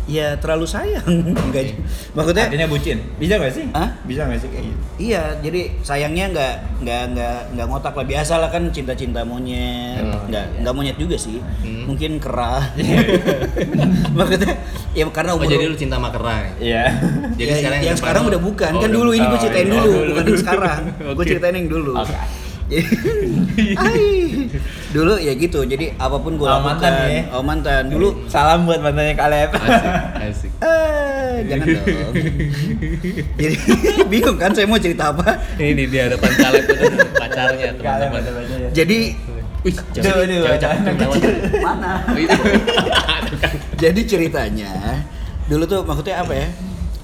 ya 0.08 0.34
terlalu 0.36 0.64
sayang. 0.64 1.04
Enggak. 1.46 1.76
Maksudnya 2.16 2.48
Artinya 2.48 2.68
bucin. 2.68 2.98
Bisa 3.16 3.36
gak 3.36 3.52
sih? 3.52 3.68
Hah? 3.70 3.92
Bisa 4.02 4.24
gak 4.24 4.40
sih 4.40 4.48
kayak 4.48 4.64
gitu? 4.66 4.80
Iya, 4.98 5.24
jadi 5.40 5.62
sayangnya 5.84 6.26
nggak 6.32 6.54
nggak 6.82 7.02
nggak 7.14 7.38
nggak 7.54 7.66
ngotak 7.68 7.94
lah 7.94 8.08
biasa 8.08 8.34
lah 8.40 8.50
kan 8.50 8.72
cinta-cinta 8.72 9.22
monyet, 9.22 10.02
Oh, 10.02 10.26
nggak 10.26 10.64
nggak 10.64 10.74
monyet 10.74 10.98
juga 10.98 11.20
sih, 11.20 11.38
Hmm. 11.38 11.86
mungkin 11.86 12.18
kera. 12.18 12.66
Maksudnya 14.18 14.54
ya 14.96 15.06
karena 15.12 15.32
Oh 15.34 15.38
umur 15.38 15.52
jadi 15.52 15.66
lu 15.68 15.78
cinta 15.78 16.02
sama 16.02 16.10
kera 16.10 16.34
ya? 16.34 16.52
Iya. 16.58 16.84
Jadi 17.36 17.46
ya, 17.46 17.56
sekarang 17.60 17.80
yang 17.84 17.98
sekarang 17.98 18.24
udah 18.26 18.40
bukan 18.42 18.72
Oh, 18.74 18.82
kan 18.82 18.90
dulu 18.90 19.10
ini 19.12 19.26
gue 19.28 19.40
ceritain 19.40 19.68
Oh, 19.68 19.76
dulu, 19.76 19.92
iya. 19.94 20.08
bukan 20.10 20.24
yang 20.26 20.40
sekarang. 20.40 20.82
Gue 20.98 21.14
Oke. 21.14 21.30
ceritain 21.30 21.56
yang 21.56 21.68
dulu. 21.68 21.92
Oke. 21.94 22.16
Dulu 24.90 25.14
ya 25.16 25.32
gitu. 25.34 25.60
Jadi 25.64 25.92
apa 25.94 26.16
pun 26.16 26.36
gue 26.36 26.44
Oh, 26.44 26.50
lakukan. 26.50 26.74
mantan 26.74 26.92
ya? 27.08 27.22
Oh 27.32 27.42
mantan. 27.42 27.82
Dulu 27.88 28.08
Salam 28.34 28.64
buat 28.64 28.80
mantannya 28.80 29.14
Kaleb. 29.14 29.50
Asik, 29.52 29.92
asik. 30.22 30.52
eh 30.60 31.34
jangan 31.46 31.66
dong. 31.70 32.14
Jadi 33.40 33.56
bingung 34.08 34.36
kan 34.36 34.52
saya 34.52 34.66
mau 34.66 34.76
cerita 34.76 35.12
apa? 35.12 35.38
Ini 35.56 35.72
di 35.74 35.84
di 35.88 35.98
hadapan 35.98 36.30
Caleb 36.34 36.64
itu 36.66 36.86
pacarnya 37.14 37.68
Kaleb 37.76 38.08
teman-teman. 38.12 38.42
Jadi 38.74 38.98
Wih, 39.66 39.74
mana? 41.60 42.00
Jadi 43.76 44.00
ceritanya 44.06 44.72
dulu 45.46 45.64
tuh 45.66 45.80
maksudnya 45.84 46.20
apa 46.20 46.32
ya? 46.32 46.48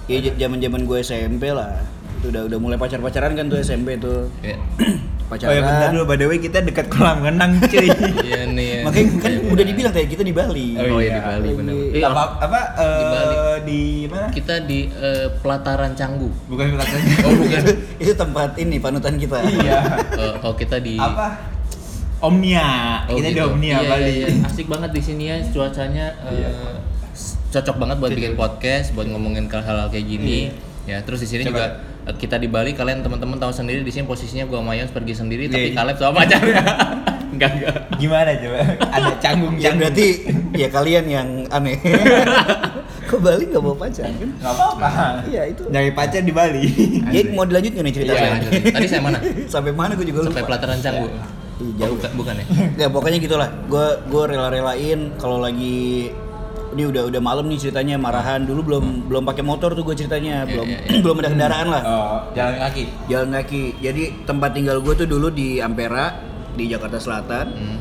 Ya 0.06 0.18
zaman 0.38 0.60
zaman 0.60 0.82
gue 0.84 0.98
SMP 1.00 1.50
lah. 1.50 1.80
Itu 2.20 2.30
udah 2.32 2.42
udah 2.48 2.58
mulai 2.58 2.78
pacar 2.78 3.00
pacaran 3.00 3.34
kan 3.34 3.48
tuh 3.48 3.58
SMP 3.60 3.96
tuh 3.98 4.28
Ya. 5.36 5.44
Oh 5.44 5.52
ya 5.52 5.60
bentar 5.60 5.74
pacaran. 5.82 5.92
dulu 5.92 6.04
by 6.06 6.16
the 6.16 6.26
way 6.26 6.38
kita 6.38 6.58
dekat 6.60 6.86
kolam 6.88 7.18
renang 7.20 7.52
cuy. 7.60 7.88
Iya 8.24 8.42
nih. 8.48 8.68
ya. 8.74 8.80
Makanya 8.84 9.10
kan 9.18 9.32
udah 9.50 9.64
dibilang 9.64 9.92
tadi 9.92 10.08
kita 10.08 10.22
di 10.22 10.32
Bali. 10.32 10.68
Oh, 10.76 10.98
iya 10.98 11.10
di 11.10 11.20
iya. 11.20 11.22
Bali 11.24 11.50
benar. 11.54 11.74
Eh, 11.90 12.02
apa 12.02 12.24
apa 12.40 12.60
eh, 12.76 12.94
Di 12.94 13.06
Bali. 13.06 13.36
di 13.64 13.82
mana? 14.06 14.28
kita 14.30 14.56
di 14.62 14.80
eh, 14.88 15.28
pelataran 15.36 15.92
Canggu. 15.94 16.30
Bukan 16.46 16.66
belakangnya. 16.74 17.16
Oh 17.24 17.32
bukan. 17.34 17.62
itu 17.98 18.12
tempat 18.14 18.50
ini 18.58 18.76
panutan 18.78 19.16
kita. 19.16 19.38
iya. 19.44 19.80
Eh, 20.12 20.34
oh 20.40 20.54
kita 20.54 20.78
di 20.78 20.96
Apa? 20.96 21.52
Omnia. 22.22 23.04
Oh, 23.06 23.16
kita 23.16 23.30
di 23.30 23.36
gitu. 23.36 23.50
Omnia 23.50 23.78
Iya, 23.78 23.90
Bali. 23.90 24.12
iya, 24.14 24.28
iya. 24.32 24.48
Asik 24.48 24.68
banget 24.68 24.92
di 24.92 25.02
sini 25.02 25.24
ya 25.28 25.38
cuacanya 25.46 26.06
Iya. 26.26 26.50
s- 27.12 27.36
cocok 27.50 27.76
banget 27.78 27.98
buat 28.00 28.12
bikin 28.12 28.34
podcast, 28.34 28.94
buat 28.94 29.06
ngomongin 29.06 29.46
hal-hal 29.46 29.88
kayak 29.88 30.08
gini. 30.08 30.48
Iya. 30.48 30.52
Ya, 30.84 30.98
terus 31.00 31.20
di 31.20 31.28
sini 31.28 31.44
juga 31.44 31.80
kita 32.14 32.36
di 32.36 32.48
Bali 32.48 32.72
kalian 32.72 33.00
teman-teman 33.00 33.38
tahu 33.38 33.50
sendiri 33.50 33.80
di 33.80 33.90
sini 33.90 34.04
posisinya 34.04 34.44
gua 34.44 34.60
sama 34.60 34.76
pergi 34.90 35.14
sendiri 35.16 35.44
Iya, 35.46 35.52
tapi 35.52 35.68
iya. 35.70 35.76
Kaleb 35.76 35.96
sama 35.96 36.14
pacarnya. 36.20 36.64
enggak 37.34 37.50
enggak. 37.56 37.76
Gimana 37.98 38.30
coba? 38.36 38.58
Ada 38.92 39.12
canggung 39.18 39.54
Ya 39.56 39.62
canggung. 39.66 39.80
berarti 39.80 40.08
ya 40.54 40.68
kalian 40.70 41.06
yang 41.08 41.28
aneh. 41.50 41.78
Ke 43.04 43.16
Bali 43.20 43.46
nggak 43.46 43.62
bawa 43.62 43.76
pacar 43.78 44.10
kan? 44.10 44.30
nggak 44.32 44.54
apa-apa. 44.54 44.90
Iya 45.28 45.42
itu. 45.50 45.64
Nyari 45.70 45.92
pacar 45.92 46.22
di 46.22 46.34
Bali. 46.34 46.64
Ya 47.10 47.22
mau 47.32 47.46
dilanjut 47.46 47.72
nih 47.76 47.94
cerita 47.94 48.12
Iya, 48.12 48.20
saya? 48.20 48.32
lanjutin. 48.38 48.62
Tadi 48.74 48.88
saya 48.88 49.02
mana? 49.02 49.18
Sampai 49.54 49.72
mana 49.72 49.92
gue 49.94 50.06
juga 50.06 50.20
lupa. 50.24 50.30
Sampai 50.34 50.44
pelataran 50.46 50.80
Canggu. 50.82 51.08
Ih, 51.08 51.22
Oh, 51.54 51.70
jauh. 51.78 51.96
bukan, 51.96 52.12
bukan 52.18 52.34
ya? 52.36 52.46
Ya 52.76 52.88
pokoknya 52.90 53.18
gitulah. 53.22 53.50
Gue 53.70 53.86
gue 54.10 54.24
rela-relain 54.26 55.14
kalau 55.16 55.38
lagi 55.38 56.10
ini 56.74 56.84
udah 56.86 57.04
udah 57.06 57.18
malam 57.20 57.46
nih 57.46 57.60
ceritanya 57.60 57.96
marahan 57.96 58.42
dulu 58.42 58.62
belum 58.64 58.86
belum 59.08 59.24
pakai 59.24 59.42
motor 59.42 59.72
tuh 59.72 59.84
gue 59.84 59.96
ceritanya 59.96 60.42
Iya, 60.42 60.50
belum 60.50 60.68
iya, 60.68 60.80
iya. 60.84 61.00
belum 61.04 61.16
ada 61.16 61.30
kendaraan 61.30 61.68
lah 61.68 61.82
Oh, 61.84 62.18
jalan 62.34 62.56
kaki. 62.60 62.84
jalan 63.08 63.30
kaki 63.32 63.62
jadi 63.80 64.04
tempat 64.24 64.50
tinggal 64.52 64.78
gue 64.80 64.94
tuh 64.96 65.06
dulu 65.06 65.28
di 65.30 65.58
Ampera 65.58 66.18
di 66.52 66.66
Jakarta 66.66 66.98
Selatan 66.98 67.46
Hmm. 67.50 67.78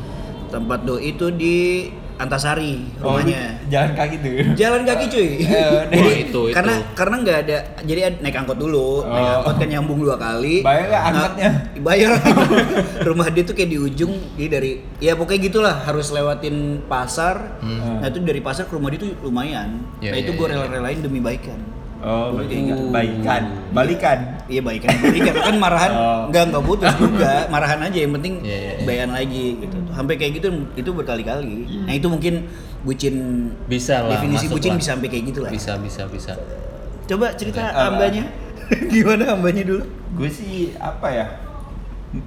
tempat 0.48 0.82
do 0.82 0.96
itu 0.96 1.28
di 1.28 1.88
Antasari 2.14 2.86
Oh, 2.98 3.16
rumahnya. 3.16 3.58
jalan 3.66 3.92
kaki 3.92 4.16
tuh. 4.18 4.32
Jalan 4.54 4.82
kaki 4.82 5.04
cuy. 5.06 5.28
Eh, 5.52 5.82
jadi 5.88 6.00
oh, 6.02 6.14
itu, 6.14 6.40
itu. 6.48 6.54
karena 6.54 6.74
karena 6.92 7.14
nggak 7.18 7.38
ada 7.42 7.56
jadi 7.82 8.00
ad- 8.06 8.20
naik 8.20 8.36
angkot 8.36 8.56
dulu, 8.56 9.04
naik 9.04 9.22
Oh. 9.22 9.36
angkot 9.40 9.54
kan 9.56 9.68
nyambung 9.68 9.98
dua 9.98 10.16
kali. 10.16 10.60
Bayar 10.60 10.84
nggak 10.86 11.02
Nah, 11.02 11.10
angkotnya? 11.10 11.50
bayar. 11.78 12.12
Rumah 13.08 13.26
dia 13.28 13.42
tuh 13.42 13.54
kayak 13.54 13.70
di 13.70 13.78
ujung, 13.78 14.12
dia 14.34 14.48
dari 14.48 14.70
ya 14.98 15.12
pokoknya 15.12 15.40
gitulah 15.42 15.74
harus 15.80 16.08
lewatin 16.08 16.56
pasar. 16.84 17.58
Hmm. 17.58 17.98
Nah 17.98 18.06
itu 18.06 18.18
dari 18.18 18.38
pasar 18.38 18.64
ke 18.64 18.72
rumah 18.72 18.88
dia 18.88 19.00
tuh 19.00 19.12
lumayan. 19.20 19.82
Ya, 19.98 20.10
nah 20.10 20.18
itu 20.18 20.30
ya, 20.30 20.38
gue 20.38 20.46
ya, 20.46 20.48
ya. 20.48 20.54
rela-relain 20.58 20.98
demi 20.98 21.18
baikan. 21.18 21.58
Oh, 22.02 22.34
berarti 22.34 22.54
gitu. 22.66 22.90
baikan, 22.90 23.42
balikan. 23.70 24.18
Iya 24.44 24.58
baikan, 24.60 24.90
baikan 24.98 25.34
kan 25.38 25.54
marahan 25.56 25.90
Oh. 25.92 26.22
nggak 26.28 26.44
nggak 26.50 26.64
putus 26.64 26.90
juga, 27.00 27.46
marahan 27.46 27.78
aja 27.80 27.94
yang 27.96 28.10
penting 28.12 28.42
Iya, 28.42 28.58
iya, 28.58 28.72
iya. 28.74 28.82
bayan 28.82 29.10
lagi 29.10 29.44
gitu. 29.56 29.76
Sampai 29.88 30.14
kayak 30.16 30.32
gitu 30.36 30.48
itu 30.74 30.90
berkali-kali. 30.90 31.62
Hmm. 31.62 31.86
Nah 31.86 31.94
itu 31.94 32.06
mungkin 32.06 32.50
bucin 32.82 33.14
Bisa 33.64 34.02
lah, 34.02 34.18
definisi 34.18 34.46
bucin 34.46 34.74
lah. 34.74 34.78
bisa 34.78 34.90
sampai 34.92 35.08
kayak 35.08 35.24
gitu 35.30 35.40
lah. 35.40 35.50
Bisa 35.50 35.78
bisa 35.78 36.02
bisa. 36.06 36.34
Coba 37.04 37.30
cerita 37.32 37.62
Oke. 37.64 37.86
ambanya. 37.88 38.24
Gimana 38.92 39.22
ambanya 39.32 39.62
dulu? 39.62 39.84
Gue 40.12 40.26
sih 40.26 40.74
apa 40.76 41.06
ya? 41.06 41.26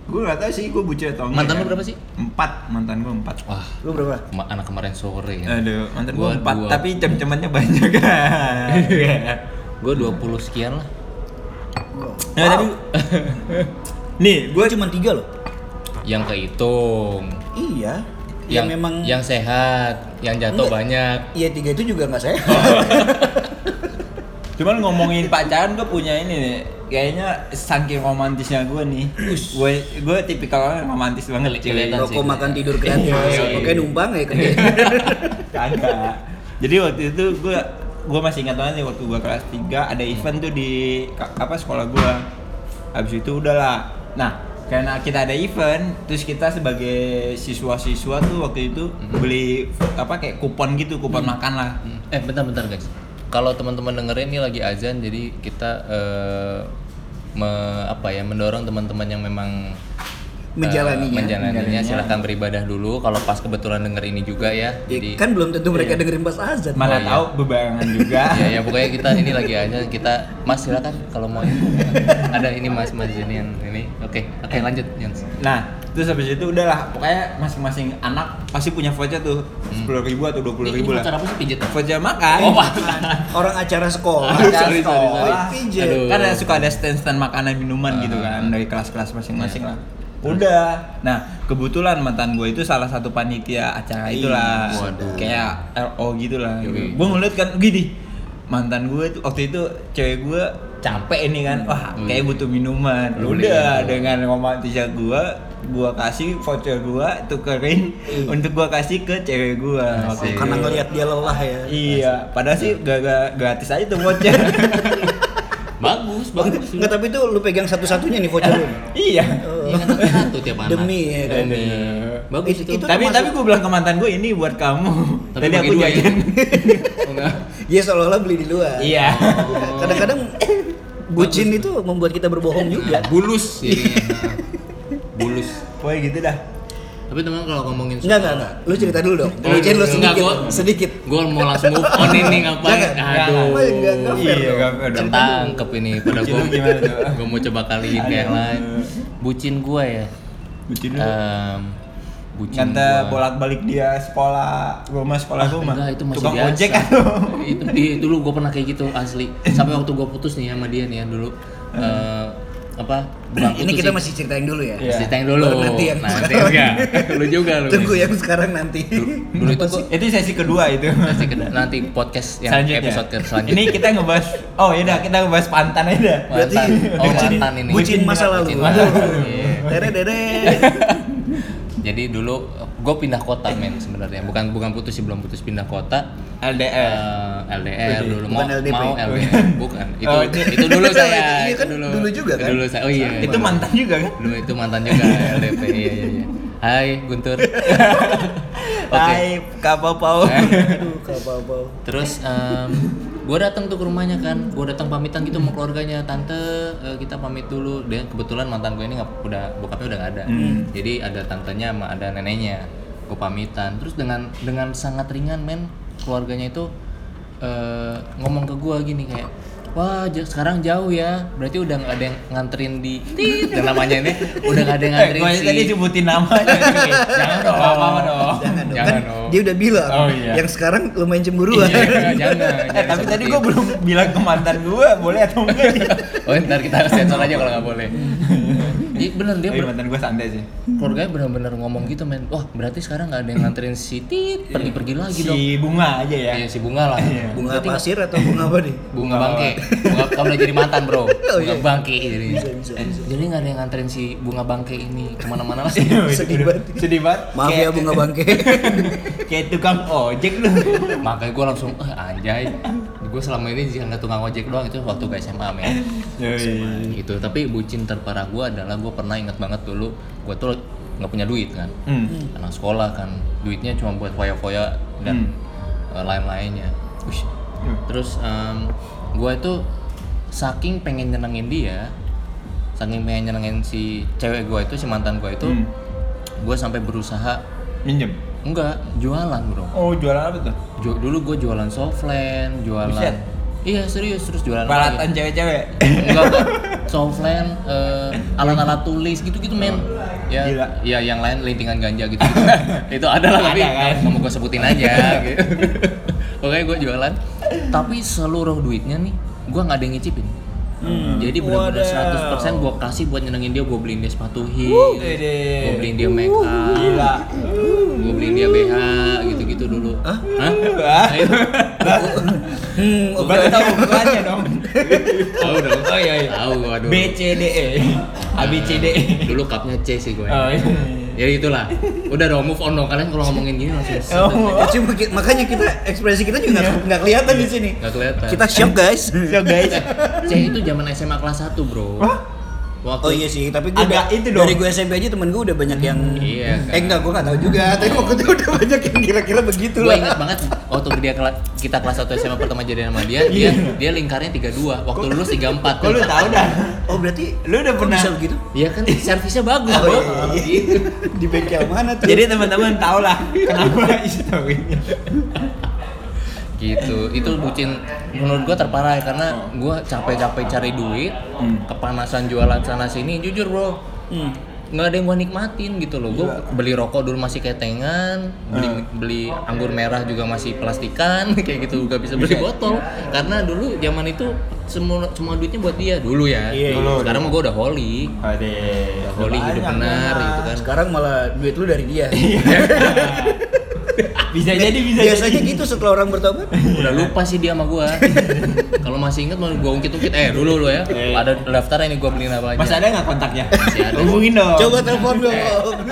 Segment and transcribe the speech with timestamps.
[0.08, 1.38] Gue gak tau sih gue bucin atau enggak.
[1.42, 1.68] Mantan lu ya.
[1.68, 1.96] berapa sih?
[2.16, 3.36] Empat, mantan gue empat.
[3.46, 4.18] Wah, Lu berapa?
[4.42, 5.60] anak kemarin sore ya.
[5.60, 6.70] Aduh, mantan gue empat, dua.
[6.72, 8.72] tapi cem-cemannya banyak kan.
[9.86, 10.88] Gue 20 sekian lah.
[12.34, 12.66] Nah, tapi
[14.26, 15.30] nih, Gue cuma tiga loh.
[16.02, 17.30] Yang kehitung.
[17.54, 18.02] Iya.
[18.50, 20.74] Yang Yang memang yang sehat, yang jatuh Enggak.
[20.74, 21.18] banyak.
[21.38, 22.42] Iya tiga itu juga nggak sehat.
[24.56, 26.58] cuman ngomongin pacaran gue punya ini nih.
[26.86, 29.06] Kayaknya saking romantisnya gue nih.
[29.54, 31.70] Gue gue tipikal orang romantis banget cuy.
[31.74, 33.10] Kelihatan Rokok makan tidur gratis.
[33.10, 33.58] Iya, iya.
[33.62, 34.50] Oke numpang ya kerja.
[35.56, 36.14] Kagak.
[36.62, 37.58] Jadi waktu itu gue
[38.06, 40.72] gue masih ingat banget nih waktu gue kelas 3 ada event tuh di
[41.18, 42.12] apa sekolah gue.
[42.96, 43.92] Habis itu udahlah.
[44.16, 50.42] Nah, karena kita ada event, terus kita sebagai siswa-siswa tuh waktu itu beli apa kayak
[50.42, 51.72] kupon gitu, kupon makan lah.
[51.84, 52.00] Hmm.
[52.10, 52.88] Eh bentar-bentar guys.
[53.30, 56.60] Kalau teman-teman dengerin ini lagi azan, jadi kita eh,
[57.36, 59.76] me- apa ya mendorong teman-teman yang memang
[60.56, 61.12] eh, Menjalaninya.
[61.18, 61.82] menjalaninya Menjalaninya.
[61.84, 62.98] silahkan beribadah dulu.
[62.98, 64.72] Kalau pas kebetulan denger ini juga ya.
[64.86, 66.74] Ya, Jadi kan belum tentu mereka dengerin pas azan.
[66.74, 67.06] Mana Oh, iya.
[67.06, 68.24] tahu bebarengan juga.
[68.40, 71.60] ya ya pokoknya kita ini lagi aja kita Mas silakan kalau mau ini.
[72.32, 73.84] ada ini Mas Mas ini yang ini.
[74.00, 75.28] Oke oke lanjut Jens.
[75.38, 75.60] Nah,
[75.92, 80.54] terus habis itu udahlah, pokoknya masing-masing anak pasti punya voucher tuh sepuluh ribu atau dua
[80.54, 81.04] puluh Ini, ribu ini lah.
[81.04, 81.60] cara apa sih pijet?
[81.62, 82.40] Voucher makan.
[82.42, 82.70] Oh, Pak.
[83.40, 84.32] Orang acara sekolah.
[84.32, 85.12] Acara sorry, sorry, sekolah.
[85.12, 85.34] sorry.
[85.52, 85.84] Pijet.
[85.86, 86.08] Aduh.
[86.08, 89.76] Kan ada suka ada stand-stand makanan minuman gitu kan dari kelas-kelas masing-masing lah.
[90.26, 90.98] Udah.
[91.06, 94.74] Nah, kebetulan mantan gue itu salah satu panitia acara itulah.
[94.74, 95.14] Waduh.
[95.14, 96.66] Kayak LO gitu lah.
[96.66, 96.98] Yoi.
[96.98, 97.94] Gue ngeliat kan gini.
[98.46, 99.62] Mantan gue tuh waktu itu
[99.94, 100.44] cewek gue
[100.82, 101.66] capek ini kan.
[101.66, 103.14] Wah, kayak butuh minuman.
[103.22, 105.22] Udah dengan romantisnya gue
[105.66, 107.90] gua kasih voucher gua tukerin
[108.30, 110.38] untuk gua kasih ke cewek gua waktu itu.
[110.38, 111.60] Karena ngelihat dia lelah ya.
[111.66, 114.36] Iya, padahal sih gak, gak gratis aja tuh voucher.
[115.76, 116.72] Bagus, bagus.
[116.72, 118.66] Enggak tapi itu lu pegang satu-satunya nih voucher lu.
[118.96, 119.22] iya.
[119.66, 120.70] Iya kan satu tiap anak.
[120.72, 121.38] Demi ya kan.
[121.44, 121.64] Demi.
[122.26, 122.72] Bagus Itu- itu.
[122.78, 124.90] itu- tapi tapi gue bilang ke mantan gue ini buat kamu.
[125.34, 126.04] Tapi Tadi aku dua ya.
[126.06, 127.34] Oh, enggak.
[127.66, 128.78] Dia seolah-olah beli di luar.
[128.78, 129.08] Iya.
[129.78, 130.20] Kadang-kadang
[131.08, 133.02] bucin itu membuat kita berbohong juga.
[133.08, 134.02] Bulus jadinya.
[135.20, 135.50] Bulus.
[135.80, 136.38] Pokoknya gitu dah.
[137.16, 138.52] Tapi teman kalau ngomongin Enggak, enggak, enggak.
[138.62, 139.32] Lu cerita dulu dong.
[139.32, 140.92] Oh, lu enggak, sedikit, gua- sedikit.
[141.08, 142.76] Gue mau langsung move on ini ngapain?
[142.76, 142.92] Jangan.
[142.92, 143.40] Aduh.
[143.56, 144.58] Enggak, enggak, enggak fair Iya, dong.
[144.60, 145.08] gak fair dong.
[145.08, 146.36] Ketangkep ini pada Bucin gue.
[146.36, 146.96] lu gimana tuh?
[147.16, 148.62] Gue mau coba kaliin kayak lain.
[149.18, 150.06] Bucin gue ya.
[150.68, 151.00] Bucin lu.
[151.00, 151.62] Em,
[152.36, 153.08] bucin Kata gua.
[153.08, 154.52] bolak-balik dia sekolah
[154.86, 155.72] rumah sekolah Ah, rumah.
[155.74, 156.52] enggak, itu masih Tukang biasa.
[156.52, 157.04] ojek kan lu.
[157.48, 159.32] itu iya, dulu gue pernah kayak gitu asli.
[159.48, 161.32] Sampai waktu gue putus nih sama dia nih ya dulu.
[161.72, 162.26] Eh,
[162.76, 163.08] apa?
[163.32, 163.96] Bukan Ini kita sih.
[163.96, 164.76] masih ceritain dulu ya.
[164.76, 164.92] Iya.
[164.94, 165.44] Cerita yang dulu.
[165.46, 166.48] Baru nanti yang nanti sekarang.
[166.48, 166.72] enggak.
[167.16, 167.68] lu juga lu.
[167.68, 168.82] Tunggu yang sekarang nanti.
[169.32, 170.88] Dulu itu gua Itu sesi kedua itu.
[170.92, 172.80] nanti, ke- nanti podcast yang Selanjutnya.
[172.84, 173.54] episode ke selanjutnya.
[173.54, 176.16] Ini kita ngebahas Oh ya udah kita ngebahas pantan aja.
[176.28, 177.00] Berarti Mantan.
[177.00, 177.72] Oh, mantan ini.
[177.72, 178.44] bucin masa lalu.
[178.46, 179.20] Bucin masa lalu.
[179.66, 180.20] Dere dere.
[181.86, 186.18] Jadi dulu gue pindah kota men sebenarnya bukan bukan putus sih belum putus pindah kota
[186.42, 187.46] LDR.
[187.46, 188.74] Eh, LDR dulu mau Bukan LDP.
[188.74, 192.42] mau LDR bukan itu Oh, itu, itu- dulu saya Iya itu kan dulu juga itu
[192.42, 192.50] kan?
[192.50, 194.12] dulu saya oh iya itu mantan juga kan?
[194.18, 195.04] dulu itu mantan juga
[195.38, 196.26] LDP iya iya iya
[196.58, 197.38] Hai Guntur
[198.90, 199.28] oke Hai
[199.62, 200.26] Kak Pau.
[200.26, 201.58] Aduh, apa-apa.
[201.86, 202.18] terus
[203.26, 204.54] gue datang tuh ke rumahnya kan.
[204.54, 206.06] Gue datang pamitan gitu sama keluarganya.
[206.06, 206.38] Tante
[206.78, 207.82] eh, kita pamit dulu.
[207.90, 210.24] Dia kebetulan mantan gue ini nggak udah bokapnya udah nggak ada.
[210.30, 210.56] Hmm.
[210.72, 212.70] jadi ada tantenya sama ada neneknya.
[213.10, 213.82] Gue pamitan.
[213.82, 215.68] Terus dengan dengan sangat ringan men
[216.06, 216.70] keluarganya itu
[217.42, 219.30] eh, ngomong ke gue gini kayak
[219.76, 223.04] wah j- sekarang jauh ya berarti udah nggak ada yang nganterin di
[223.52, 224.12] dan namanya ini
[224.42, 226.56] udah nggak ada yang Eh, nganterin gua si tadi sebutin namanya.
[226.56, 226.92] cuy.
[227.20, 228.36] Jangan dong, dong.
[228.40, 228.72] Jangan dong.
[228.72, 229.28] Jangan kan dong.
[229.28, 229.90] dia udah bilang.
[229.92, 230.32] Oh, iya.
[230.34, 231.68] Yang sekarang lumayan cemburuan.
[231.68, 231.76] Iya,
[232.16, 233.30] jangan Eh, jangan tapi seperti tadi itu.
[233.30, 235.88] gua belum bilang ke mantan gua boleh atau enggak nih.
[236.24, 237.88] Oh ntar kita sensor aja kalau nggak boleh.
[238.96, 240.44] Iya bener dia Tapi ber- mantan gua santai sih.
[240.66, 242.24] keluarganya bener-bener ngomong gitu men.
[242.28, 245.36] Wah berarti sekarang nggak ada yang nganterin si Tit pergi-pergi lagi dong.
[245.36, 246.34] Si bunga aja ya.
[246.38, 247.00] Iya si bunga lah.
[247.02, 247.28] Iya.
[247.34, 248.76] Bunga Berarti pasir atau bunga apa nih?
[248.90, 249.50] Bunga bangke.
[249.82, 251.56] Bunga kamu udah jadi mantan bro Oh, bunga iya.
[251.58, 253.02] bangke jadi Bisa, bisa, Eh, bisa.
[253.06, 255.74] jadi nggak ada yang nganterin si bunga bangke ini ke mana-mana lah
[256.12, 256.64] Sedih banget.
[256.76, 257.22] Sedih banget.
[257.32, 258.24] Maaf ya Kayak- bunga bangke.
[259.30, 260.50] Kayak tukang ojek lu.
[260.98, 262.46] makanya gue langsung eh anjay
[263.06, 265.76] gue selama ini jangan tukang ojek doang itu waktu ke SMA men
[266.94, 269.92] gitu tapi bucin terparah gue adalah gue pernah inget banget dulu
[270.24, 270.56] gue tuh
[270.96, 272.08] nggak punya duit kan Hmm.
[272.34, 275.30] anak sekolah kan duitnya cuma buat foya-foya dan
[275.92, 276.70] eh, lain-lainnya.
[277.62, 277.78] Hmm.
[279.16, 279.54] Gue itu
[280.30, 281.88] saking pengen nyenengin dia
[282.74, 283.82] saking pengen nyenengin si
[284.16, 285.64] cewek gue itu si mantan gue itu Hmm.
[286.42, 287.40] gue sampai berusaha
[287.82, 288.12] Minjem.
[288.42, 290.56] enggak jualan bro Oh, jualan apa tuh?
[290.82, 293.16] Ju- dulu gue jualan softland, jualan Buset.
[293.62, 295.64] Iya serius terus jualan Peralatan cewek-cewek.
[295.82, 296.46] Enggak enggak
[296.86, 299.74] softland, eh, alat-alat tulis gitu-gitu men.
[300.26, 300.66] Ya, Gila.
[300.82, 302.22] ya yang lain lintingan ganja gitu.
[302.98, 304.10] itu ada lah tapi Ada, kan?
[304.10, 304.90] mau gue sebutin aja.
[305.26, 305.42] gitu.
[306.42, 307.14] Oke gue jualan,
[307.70, 309.14] tapi seluruh duitnya nih
[309.46, 310.28] gue nggak ada yang ngicipin.
[311.18, 312.38] Jadi benar-benar Wadaw.
[312.46, 316.30] 100% gue kasih buat nyenengin dia, gue beliin dia sepatu heels, gue beliin dia make
[316.30, 317.14] up, Gila.
[317.98, 318.74] gue beliin dia BH
[319.34, 319.98] gitu-gitu dulu.
[320.06, 320.20] Hah?
[320.22, 320.54] Hah?
[320.54, 321.34] Nah, itu.
[322.78, 323.08] Hmm.
[323.30, 324.42] Berarti tahu bukannya dong.
[325.36, 325.82] Tahu dong.
[325.86, 326.30] Oh iya iya.
[326.32, 326.92] Tahu gua dulu.
[326.92, 327.68] B C D E.
[328.36, 329.02] A B C D E.
[329.24, 330.28] Dulu cupnya C sih gue.
[330.28, 330.62] Oh iya.
[331.16, 331.72] Ya itulah.
[332.12, 332.92] Udah dong move on dong.
[332.92, 334.04] Kalian kalau ngomongin gini langsung.
[334.20, 334.60] Oh.
[334.60, 337.70] Ya, cuma ki- makanya kita ekspresi kita juga nggak nggak kelihatan di sini.
[337.80, 338.28] Nggak kelihatan.
[338.36, 339.02] Kita shock guys.
[339.08, 339.72] So guys.
[340.28, 342.04] C itu zaman SMA kelas 1, Bro.
[342.86, 344.46] Waktu Oh iya sih, tapi gue Agak itu dong.
[344.46, 346.70] dari gue SMP aja temen gue udah banyak yang Iya, kan.
[346.70, 347.64] Eh enggak, gue nggak tahu juga.
[347.76, 349.98] Tapi waktu itu udah banyak yang kira-kira begitu Gue lah.
[349.98, 353.90] ingat banget waktu dia kela- kita kelas 1 SMA pertama jadian sama dia, dia dia
[353.90, 355.82] lingkarnya 32, waktu lulus 34.
[355.82, 356.48] Kok lu tahu dah?
[356.86, 358.36] Oh berarti Lu udah pernah bisa begitu?
[358.54, 359.98] Iya kan servisnya bagus, Oh, Bro.
[360.38, 360.44] iya.
[360.46, 360.78] Gitu.
[361.16, 362.06] Di bengkel mana tuh?
[362.06, 364.78] Jadi teman-teman tau lah kenapa historinya.
[366.74, 367.14] Gitu.
[367.14, 367.78] Itu bucin.
[368.16, 369.28] Menurut gua terparah ya, karena
[369.62, 371.14] gua capek-capek cari duit
[371.70, 373.70] kepanasan jualan sana sini jujur bro.
[374.10, 374.34] Hmm.
[374.66, 376.10] nggak ada yang gua nikmatin gitu loh.
[376.10, 381.86] Gua beli rokok dulu masih ketengan beli beli anggur merah juga masih plastikan kayak gitu.
[381.86, 382.82] Gak bisa beli botol.
[383.14, 384.34] Karena dulu zaman itu
[384.66, 386.02] semua semua duitnya buat dia.
[386.02, 386.50] Dulu ya.
[386.50, 386.98] Iya, dulu.
[386.98, 387.02] Iya.
[387.06, 388.58] sekarang mah gua udah holy Ade.
[389.06, 390.56] udah holy hidup benar gitu kan.
[390.58, 392.10] Sekarang malah duit lu dari dia.
[394.32, 395.50] Bisa jadi bisa Biasanya jadi.
[395.50, 396.48] gitu setelah orang bertobat.
[396.52, 397.88] udah lupa sih dia sama gua
[398.86, 402.32] kalau masih inget mau gua ungkit-ungkit eh dulu lo ya ada daftar ini gua beliin
[402.32, 403.44] apa aja Masih ada nggak kontaknya?
[403.50, 403.96] Masih ada.
[403.98, 404.58] Hubungin dong.
[404.58, 405.36] Coba telepon dong.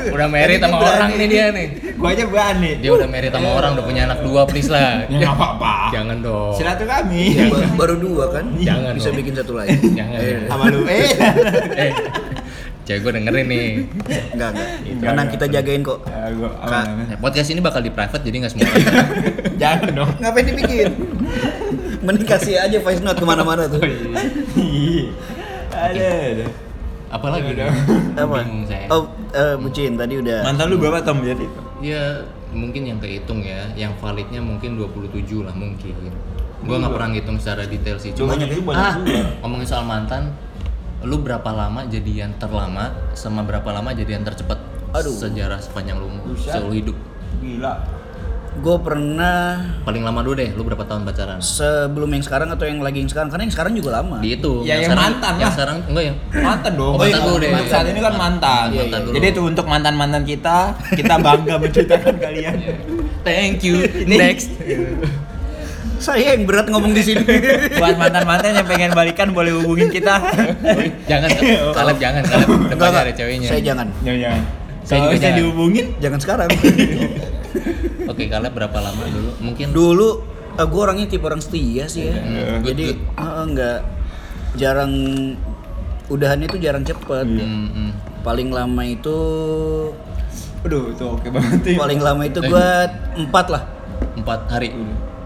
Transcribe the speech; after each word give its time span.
udah 0.09 0.27
married 0.27 0.59
sama 0.59 0.75
Berani. 0.75 0.93
orang 0.93 1.11
nih 1.13 1.27
dia 1.27 1.45
nih 1.49 1.67
Gua 1.93 2.09
aja 2.09 2.23
berani. 2.25 2.71
dia 2.77 2.91
udah 2.91 3.07
married 3.07 3.31
sama 3.31 3.49
orang 3.53 3.69
udah 3.73 3.85
punya 3.85 4.01
anak 4.05 4.19
dua 4.21 4.41
please 4.43 4.67
lah 4.67 5.07
Ya 5.07 5.17
nggak 5.21 5.33
apa-apa. 5.33 5.73
jangan 5.91 6.17
dong 6.19 6.51
Silaturahmi. 6.53 7.23
Ba- 7.47 7.71
Baru 7.75 7.95
dua 7.97 8.25
kan? 8.29 8.45
Jangan 8.57 8.91
Bisa 8.93 9.09
dong. 9.09 9.17
bikin 9.17 9.33
satu 9.33 9.53
lagi. 9.53 9.75
Jangan. 9.89 10.17
Eh, 10.17 10.45
Sama 10.45 10.63
lu. 10.67 10.79
Eh. 10.85 11.91
Cewek 12.93 13.01
gue 13.01 13.11
dengerin 13.17 13.47
nih 13.49 13.65
Enggak, 14.37 14.49
enggak. 14.53 14.69
Tenang 15.01 15.27
kita 15.33 15.45
jagain 15.49 15.81
kok. 15.81 15.99
Ya, 16.05 16.29
gua 16.37 16.49
Kak. 16.61 16.69
aman. 16.69 16.85
Nah, 17.09 17.17
podcast 17.17 17.49
ini 17.49 17.59
bakal 17.61 17.81
di 17.81 17.89
private 17.89 18.21
jadi 18.21 18.35
nggak 18.45 18.51
semua 18.53 18.69
orang 18.69 19.09
Jangan 19.61 19.89
dong. 19.93 20.11
Ngapain 20.21 20.45
dibikin? 20.45 20.89
Mending 22.05 22.27
kasih 22.29 22.61
aja 22.61 22.77
voice 22.77 23.01
note 23.01 23.17
ke 23.17 23.25
mana-mana 23.25 23.65
tuh. 23.65 23.81
Iya. 24.53 25.09
Ada. 25.73 26.05
ada. 26.05 26.45
apa 27.13 27.27
lagi. 27.29 27.49
Apa? 28.17 28.37
saya 28.69 28.85
Oh, 28.89 29.09
eh, 29.33 29.55
bucin 29.57 29.97
tadi 29.97 30.17
udah. 30.21 30.45
Mantan 30.45 30.65
lu 30.69 30.77
berapa 30.77 31.01
Tom 31.01 31.21
jadi? 31.21 31.45
ya 31.83 32.23
mungkin 32.55 32.87
yang 32.87 32.97
kehitung 33.03 33.43
ya 33.43 33.67
yang 33.75 33.91
validnya 33.99 34.39
mungkin 34.39 34.79
27 34.79 35.43
lah 35.43 35.51
mungkin 35.51 35.91
gue 36.63 36.75
nggak 36.79 36.93
pernah 36.95 37.09
ngitung 37.11 37.35
secara 37.35 37.67
detail 37.67 37.99
sih 37.99 38.15
cuma 38.15 38.39
Banyak 38.39 38.55
ah 38.71 38.95
ngomongin 39.43 39.67
soal 39.67 39.83
mantan 39.83 40.31
lu 41.03 41.19
berapa 41.19 41.45
lama 41.45 41.83
jadian 41.85 42.31
terlama 42.35 42.85
sama 43.13 43.41
berapa 43.41 43.69
lama 43.69 43.91
jadian 43.91 44.23
tercepat 44.23 44.55
Aduh. 44.91 45.11
sejarah 45.11 45.57
sepanjang 45.57 45.97
lu 45.97 46.07
seluruh 46.33 46.71
hidup 46.71 46.97
Gila. 47.35 47.73
Gue 48.53 48.77
pernah 48.77 49.57
paling 49.81 49.99
lama 49.99 50.21
dulu 50.21 50.37
deh 50.37 50.53
lu 50.53 50.61
berapa 50.61 50.85
tahun 50.85 51.03
pacaran 51.03 51.41
sebelum 51.41 52.05
yang 52.07 52.21
sekarang 52.21 52.47
atau 52.47 52.63
yang 52.63 52.79
lagi 52.79 53.01
yang 53.01 53.09
sekarang 53.09 53.27
karena 53.27 53.43
yang 53.43 53.51
sekarang 53.51 53.73
juga 53.73 53.89
lama. 53.97 54.21
di 54.21 54.29
itu 54.31 54.61
Ya, 54.61 54.77
yang 54.77 54.93
sekarang, 54.93 55.01
mantan 55.09 55.33
yang 55.33 55.41
lah. 55.41 55.51
sekarang 55.51 55.77
enggak 55.83 56.03
ya 56.05 56.13
Mantan 56.39 56.71
dong. 56.77 56.93
Oh, 56.93 56.99
mantan 57.01 57.21
dulu 57.25 57.37
deh. 57.41 57.49
Saat 57.65 57.85
ini 57.87 57.99
kan 57.99 58.13
mantan. 58.13 58.65
Iya, 58.69 58.81
Mantan 58.85 58.99
dulu. 59.01 59.13
Jadi 59.17 59.25
itu 59.27 59.41
untuk 59.41 59.65
mantan-mantan 59.65 60.23
kita, 60.23 60.57
kita 60.93 61.15
bangga 61.17 61.55
menceritakan 61.57 62.13
kalian. 62.15 62.55
thank 63.25 63.65
you 63.65 63.75
next 64.05 64.53
Saya 66.03 66.35
yang 66.35 66.43
berat 66.43 66.67
ngomong 66.67 66.91
di 66.91 66.99
sini. 67.01 67.23
Buat 67.79 67.95
mantan-mantan 67.95 68.51
yang 68.53 68.67
pengen 68.67 68.91
balikan 68.91 69.31
boleh 69.31 69.55
hubungin 69.55 69.87
kita. 69.87 70.19
jangan 71.09 71.29
kaleb 71.71 71.97
jangan 71.97 72.21
kaleb 72.21 72.47
Enggak, 72.47 72.69
depannya 72.75 73.01
ada 73.01 73.13
ceweknya 73.13 73.47
Saya 73.47 73.61
jangan. 73.63 73.87
Jangan 74.03 74.19
jangan. 74.19 74.41
Saya 74.83 74.97
juga 74.99 75.13
bisa 75.13 75.23
jangan. 75.23 75.37
dihubungin, 75.39 75.85
Jangan 75.97 76.19
sekarang. 76.19 76.49
oke 78.11 78.23
kaleb 78.25 78.51
berapa 78.51 78.77
lama 78.77 79.03
dulu 79.07 79.31
mungkin 79.39 79.65
Dulu 79.71 80.09
gue 80.53 80.81
orangnya 80.81 81.07
tipe 81.07 81.23
orang 81.23 81.39
setia 81.39 81.87
sih 81.87 82.11
ya. 82.11 82.13
Hmm, 82.13 82.59
good, 82.59 82.67
Jadi 82.69 82.85
good. 82.91 82.99
eh, 83.15 83.41
enggak 83.41 83.79
jarang 84.53 84.93
udahannya 86.05 86.45
tuh 86.45 86.59
jarang 86.59 86.83
cepet. 86.83 87.25
Hmm, 87.25 87.67
hmm. 87.69 87.91
Paling 88.21 88.51
lama 88.51 88.83
itu 88.83 89.17
aduh 90.63 90.91
itu 90.91 91.03
oke 91.03 91.27
banget 91.27 91.75
paling 91.75 91.99
lama 91.99 92.23
itu 92.23 92.39
Eh. 92.39 92.47
gua 92.47 92.87
empat 93.15 93.47
lah. 93.47 93.63
empat 94.13 94.39
hari 94.47 94.71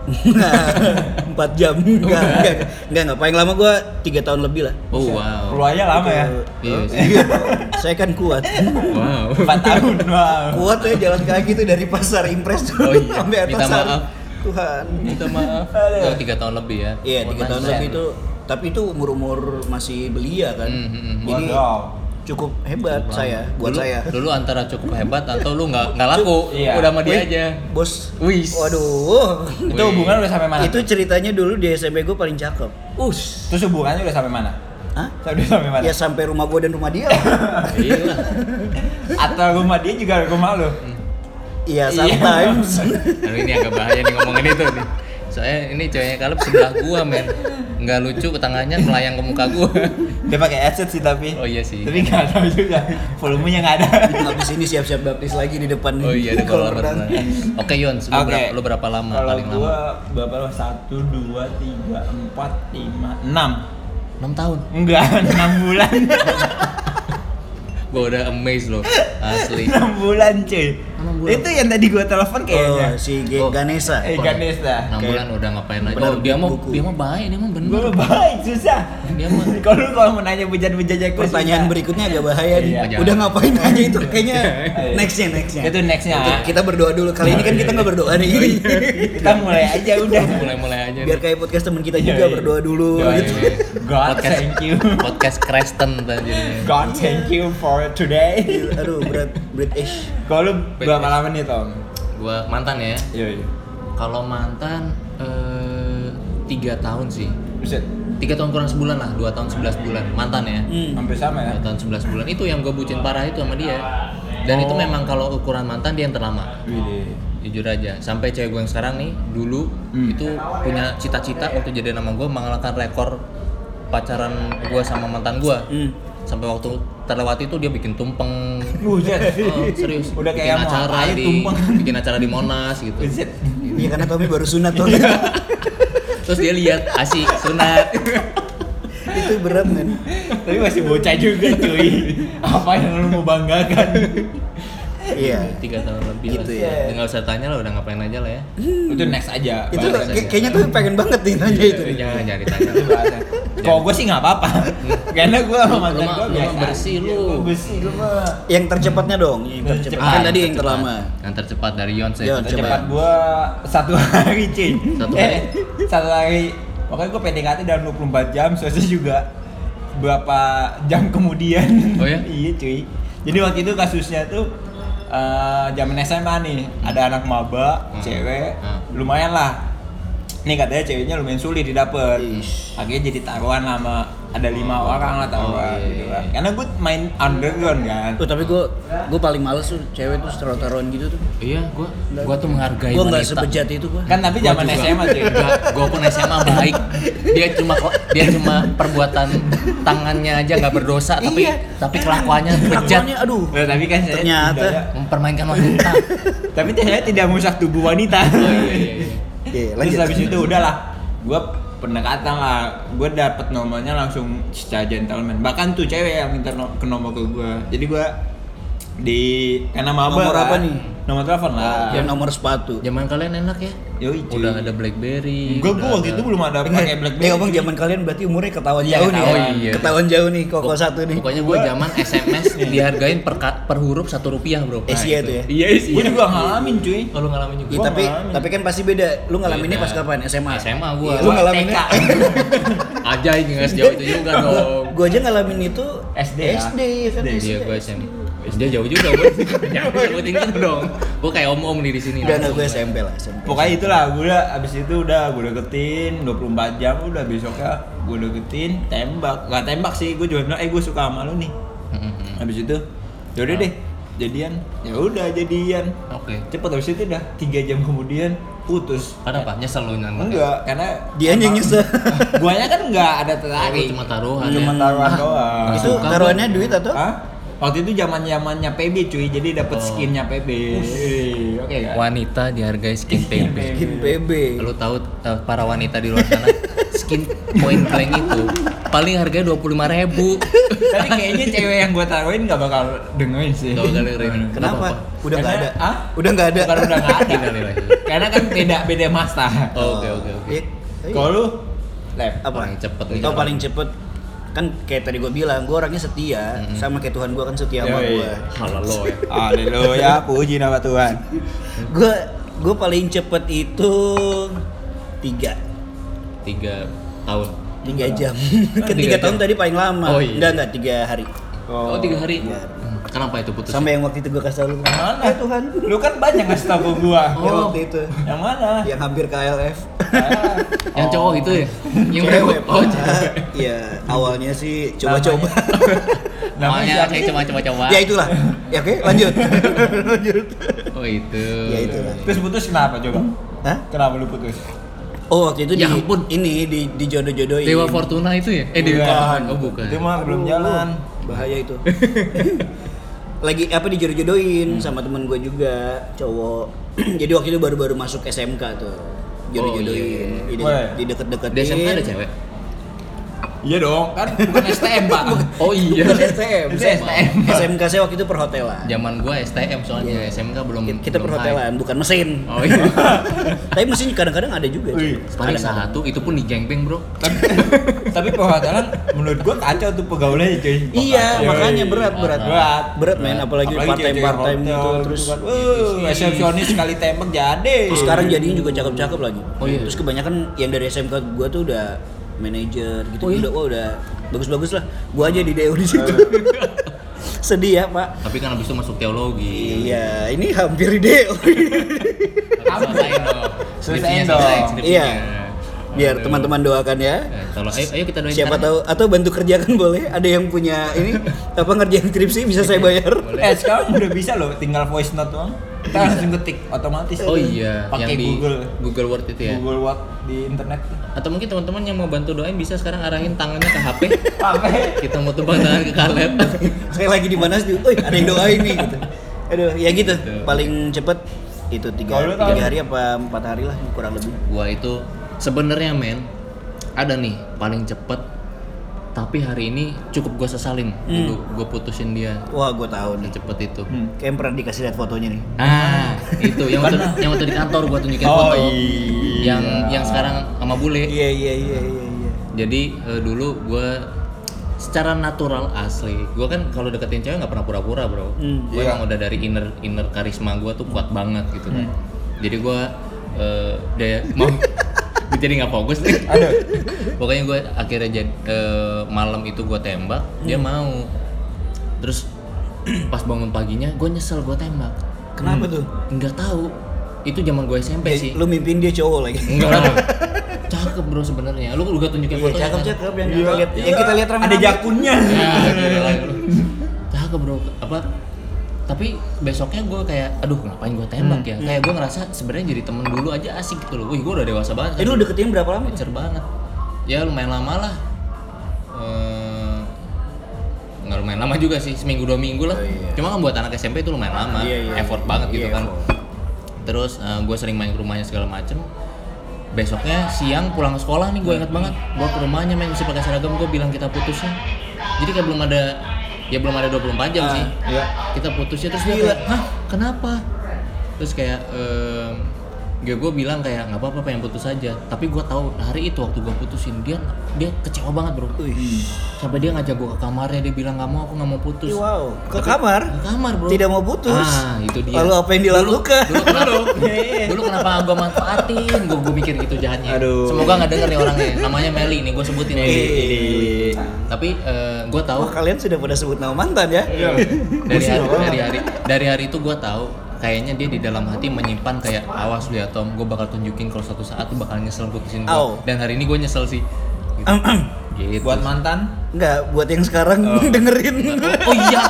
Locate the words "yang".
71.48-71.68, 112.44-112.60, 116.10-116.16, 118.60-118.68, 142.76-142.92, 158.48-158.64, 159.44-159.66, 160.42-160.56, 161.20-161.34, 216.16-216.30, 221.96-222.06, 271.38-271.54, 291.80-291.92, 323.88-324.02, 327.38-327.50, 328.24-328.40, 328.84-329.00, 330.96-331.08, 332.10-332.26, 390.56-390.72, 410.30-410.46, 418.14-418.20, 421.84-421.98, 428.14-428.28, 446.68-446.80, 447.18-447.34, 449.48-449.62, 449.90-450.04, 483.14-483.28, 483.78-483.98, 535.52-535.64, 559.92-560.02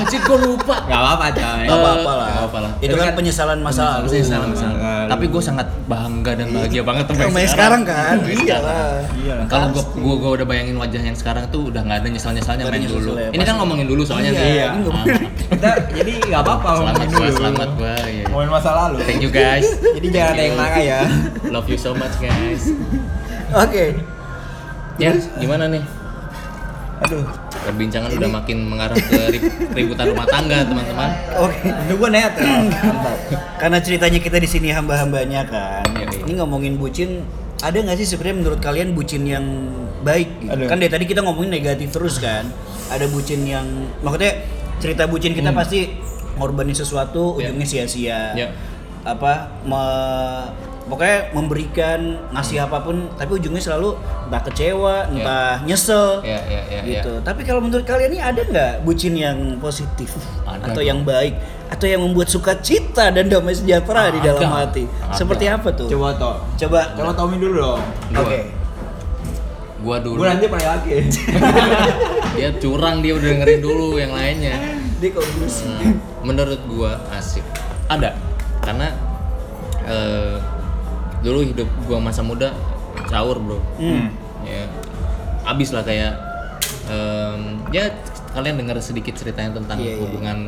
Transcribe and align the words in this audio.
anjir 0.00 0.20
gue 0.24 0.38
lupa 0.42 0.76
Gak 0.88 1.00
apa-apa 1.00 1.26
coy. 1.36 1.64
Gak 1.68 1.76
apa-apa 1.76 2.12
lah. 2.16 2.28
Gak 2.28 2.44
apa 2.48 2.58
lah. 2.64 2.72
Itu 2.80 2.94
kan 2.96 3.08
penyesalan 3.14 3.58
masa 3.60 3.80
lalu. 3.84 4.08
Harusnya 4.08 4.22
salah 4.24 4.48
masalah. 4.48 4.76
Lalu. 4.80 5.08
Tapi 5.12 5.24
gue 5.28 5.42
sangat 5.44 5.66
bangga 5.86 6.32
dan 6.34 6.46
bahagia 6.50 6.82
banget 6.82 7.04
sama 7.12 7.38
yang 7.38 7.52
sekarang 7.52 7.82
kan? 7.84 8.16
Iyalah. 8.26 8.88
Iya 9.20 9.32
lah. 9.36 9.46
Kalau 9.46 9.66
gue 9.70 9.84
gua, 10.00 10.14
gua 10.16 10.30
udah 10.40 10.46
bayangin 10.48 10.76
wajah 10.80 11.02
yang 11.04 11.16
sekarang 11.16 11.44
tuh 11.52 11.68
udah 11.68 11.82
nggak 11.84 11.98
ada 12.00 12.08
nyesal 12.08 12.32
nyesalnya 12.32 12.64
Nggak 12.66 12.74
ada 12.74 12.80
main 12.80 12.92
dulu. 12.96 13.10
Ini 13.16 13.44
kan 13.44 13.54
ngomongin 13.60 13.86
dulu 13.86 14.02
soalnya 14.02 14.30
Iya, 14.32 14.66
ini 15.50 15.58
nggak 15.58 15.76
Kita 15.80 15.92
jadi 15.92 16.12
gak 16.30 16.42
apa-apa 16.42 16.68
Selamat 16.78 17.06
gua, 17.10 17.18
dulu. 17.18 17.36
selamat 17.36 17.70
gua. 17.74 17.94
Iya. 18.06 18.24
Ngomongin 18.30 18.50
masa 18.50 18.70
lalu. 18.72 18.96
Thank 19.02 19.22
you 19.22 19.30
guys. 19.30 19.66
Jadi 19.80 20.06
jangan 20.08 20.30
ada 20.32 20.42
yang 20.42 20.56
marah 20.56 20.80
ya. 20.80 21.00
Love 21.50 21.68
you 21.68 21.78
so 21.78 21.90
much 21.92 22.14
guys. 22.16 22.70
Oke. 23.50 23.98
Ya, 25.00 25.10
gimana 25.36 25.66
nih? 25.66 25.82
Aduh. 27.00 27.24
Perbincangan 27.60 28.12
udah 28.12 28.30
makin 28.30 28.58
mengarah 28.68 28.96
ke 28.96 29.20
ri- 29.32 29.52
ributan 29.74 30.12
rumah 30.12 30.24
tangga, 30.24 30.64
teman-teman. 30.64 31.10
Oke. 31.40 31.60
Itu 31.66 31.94
gue 31.96 32.08
net 32.08 32.34
ya. 32.36 32.56
Mantap. 32.60 33.16
Karena 33.56 33.78
ceritanya 33.80 34.20
kita 34.20 34.36
di 34.36 34.48
sini 34.48 34.68
hamba-hambanya 34.72 35.44
kan. 35.48 35.84
Iya, 35.92 36.08
iya. 36.08 36.20
Ini 36.24 36.32
ngomongin 36.40 36.76
bucin, 36.76 37.24
ada 37.60 37.76
nggak 37.76 37.96
sih 38.00 38.06
sebenarnya 38.08 38.36
menurut 38.44 38.60
kalian 38.60 38.92
bucin 38.92 39.24
yang 39.24 39.44
baik? 40.04 40.28
Gitu? 40.40 40.52
Aduh. 40.52 40.68
Kan 40.68 40.76
dari 40.80 40.92
tadi 40.92 41.04
kita 41.04 41.20
ngomongin 41.24 41.52
negatif 41.52 41.88
terus 41.92 42.16
kan. 42.20 42.48
Ada 42.92 43.08
bucin 43.08 43.44
yang, 43.44 43.64
maksudnya 44.00 44.40
cerita 44.80 45.04
bucin 45.04 45.32
kita 45.32 45.52
pasti 45.52 45.94
ngorbanin 46.34 46.72
sesuatu, 46.72 47.36
Iya. 47.36 47.52
ujungnya 47.52 47.66
sia-sia. 47.66 48.20
Iya. 48.32 48.48
Apa? 49.02 49.48
me- 49.62 50.48
pokoknya 50.82 51.30
memberikan 51.30 52.00
ngasih 52.30 52.60
apa 52.60 52.82
pun, 52.82 53.06
tapi 53.14 53.38
ujungnya 53.38 53.62
selalu 53.62 53.94
entah 54.26 54.42
kecewa, 54.42 55.06
entah 55.08 55.62
nyesel. 55.62 56.18
Ya, 56.20 56.42
ya, 56.42 56.60
ya, 56.66 56.80
gitu. 56.82 57.22
Tapi 57.22 57.44
kalau 57.44 57.62
menurut 57.62 57.86
kalian 57.86 58.10
ini 58.10 58.20
ada 58.20 58.42
nggak 58.42 58.72
bucin 58.82 59.14
yang 59.14 59.38
positif 59.56 60.18
Ada 60.42 60.66
atau 60.66 60.82
dong. 60.82 60.88
yang 60.90 61.00
baik 61.00 61.38
atau 61.70 61.86
yang 61.86 62.02
membuat 62.02 62.26
sukacita 62.26 63.14
dan 63.14 63.30
damai 63.30 63.54
sejahtera 63.54 64.10
di 64.10 64.18
Ada. 64.18 64.34
dalam 64.34 64.50
hati? 64.50 64.84
Ada. 64.90 65.14
Seperti 65.14 65.44
apa 65.46 65.68
tuh? 65.70 65.86
Coba 65.86 66.08
toh. 66.18 66.34
Coba. 66.58 66.80
Coba 66.92 67.12
Tommy 67.14 67.36
dulu 67.38 67.54
dong. 67.56 67.80
Oke. 68.16 68.59
Gua 69.80 69.96
dulu. 69.98 70.20
Gue 70.20 70.28
nanti 70.28 70.46
pakai 70.46 70.68
lagi. 70.68 70.92
Dia 72.36 72.52
curang 72.56 73.00
dia 73.00 73.12
udah 73.12 73.26
dengerin 73.26 73.60
dulu 73.60 73.96
yang 73.96 74.12
lainnya. 74.12 74.54
Dia 74.96 75.10
konklusi. 75.10 75.66
Hmm, 75.66 75.96
menurut 76.22 76.60
gua 76.66 77.00
asik 77.10 77.42
ada 77.86 78.12
karena 78.60 78.92
eh, 79.82 80.36
dulu 81.20 81.40
hidup 81.42 81.66
gua 81.84 81.98
masa 81.98 82.20
muda 82.20 82.52
caur 83.08 83.36
bro 83.36 83.58
Hmm. 83.76 84.12
ya 84.44 84.68
abis 85.42 85.72
lah 85.72 85.82
kayak 85.82 86.14
em, 86.86 87.64
ya 87.72 87.88
kalian 88.30 88.60
dengar 88.60 88.78
sedikit 88.78 89.16
ceritanya 89.16 89.56
tentang 89.56 89.80
Iya, 89.80 89.90
iya, 89.90 89.98
hubungan 89.98 90.38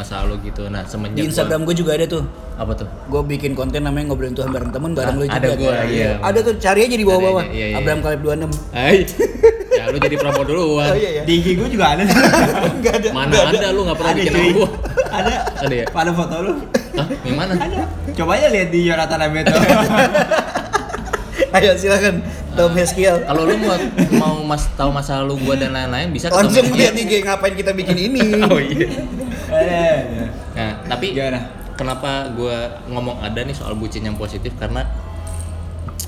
masa 0.00 0.24
lalu 0.24 0.48
gitu 0.48 0.66
nah 0.66 0.80
Di 0.80 0.88
semenjak 0.88 1.22
Instagram 1.22 1.60
gue 1.62 1.76
juga 1.76 1.92
ada 1.92 2.06
tuh. 2.06 2.24
apa 2.54 2.72
tuh 2.74 2.88
Gue 3.06 3.20
bikin 3.22 3.52
konten 3.52 3.80
namanya 3.80 4.08
ngobrolin 4.08 4.32
Tuhan 4.32 4.48
bareng 4.48 4.68
temen 4.68 4.90
bareng 4.90 5.12
Ah, 5.12 5.18
lu 5.18 5.24
juga. 5.24 5.36
ada 5.36 5.48
gua, 5.54 5.72
kan? 5.74 5.86
iya. 5.86 6.10
Ada 6.18 6.38
tuh 6.42 6.54
cari 6.56 6.80
aja 6.82 6.92
di 6.92 7.04
bawah-bawah. 7.04 7.42
Aja, 7.42 7.52
iya, 7.52 7.66
iya, 7.66 7.76
Abraham 7.76 7.98
iya. 7.98 8.04
Kaleb 8.06 8.20
26. 8.20 8.48
Hai 8.70 8.96
ya 9.70 9.82
lu 9.86 9.96
jadi 9.98 10.16
promo 10.16 10.42
duluan 10.42 10.88
Oh 10.92 10.96
iya 10.96 11.10
ya. 11.14 11.22
Di 11.22 11.32
IG 11.36 11.46
gue 11.54 11.68
juga 11.70 11.86
ada. 11.90 12.02
Enggak 12.02 12.94
ada. 12.96 13.08
mana 13.10 13.28
nggak 13.30 13.48
ada. 13.54 13.68
lu 13.70 13.80
nggak 13.82 13.98
pernah 13.98 14.12
Ada, 14.12 14.20
bikin 14.20 14.44
gua 14.50 14.68
ada. 15.10 15.34
ada 15.58 15.74
ya 15.74 15.86
Pada 15.86 16.10
foto 16.10 16.36
lu. 16.38 16.52
Hah? 16.90 17.06
yang 17.22 17.36
mana 17.38 17.52
Coba 18.10 18.32
aja 18.34 18.48
lihat 18.48 18.68
di 18.68 18.80
Yonatan 18.82 19.20
Abeto. 19.20 19.56
Ayo 21.50 21.74
silakan 21.74 22.22
Tom 22.50 22.72
Heskiel. 22.72 23.24
kalau 23.24 23.42
lu 23.42 23.54
mau 23.58 23.74
mau 24.12 24.34
mas 24.44 24.70
tahu 24.72 24.90
masa 24.90 25.18
lalu 25.18 25.40
gua 25.40 25.54
dan 25.56 25.70
lain-lain 25.70 26.10
bisa 26.10 26.28
ketemu 26.28 26.38
Langsung 26.40 26.66
dia. 26.68 26.78
lihat 26.84 26.94
IG 26.96 27.12
ngapain 27.22 27.54
kita 27.54 27.72
bikin 27.72 27.96
ini. 27.98 28.20
oh 28.46 28.60
iya 28.60 28.86
nah 30.50 30.72
tapi 30.86 31.12
Gimana? 31.12 31.40
kenapa 31.74 32.10
gua 32.30 32.56
ngomong 32.86 33.20
ada 33.20 33.40
nih 33.40 33.52
soal 33.52 33.72
bucin 33.72 34.02
yang 34.02 34.14
positif 34.14 34.52
karena 34.54 34.84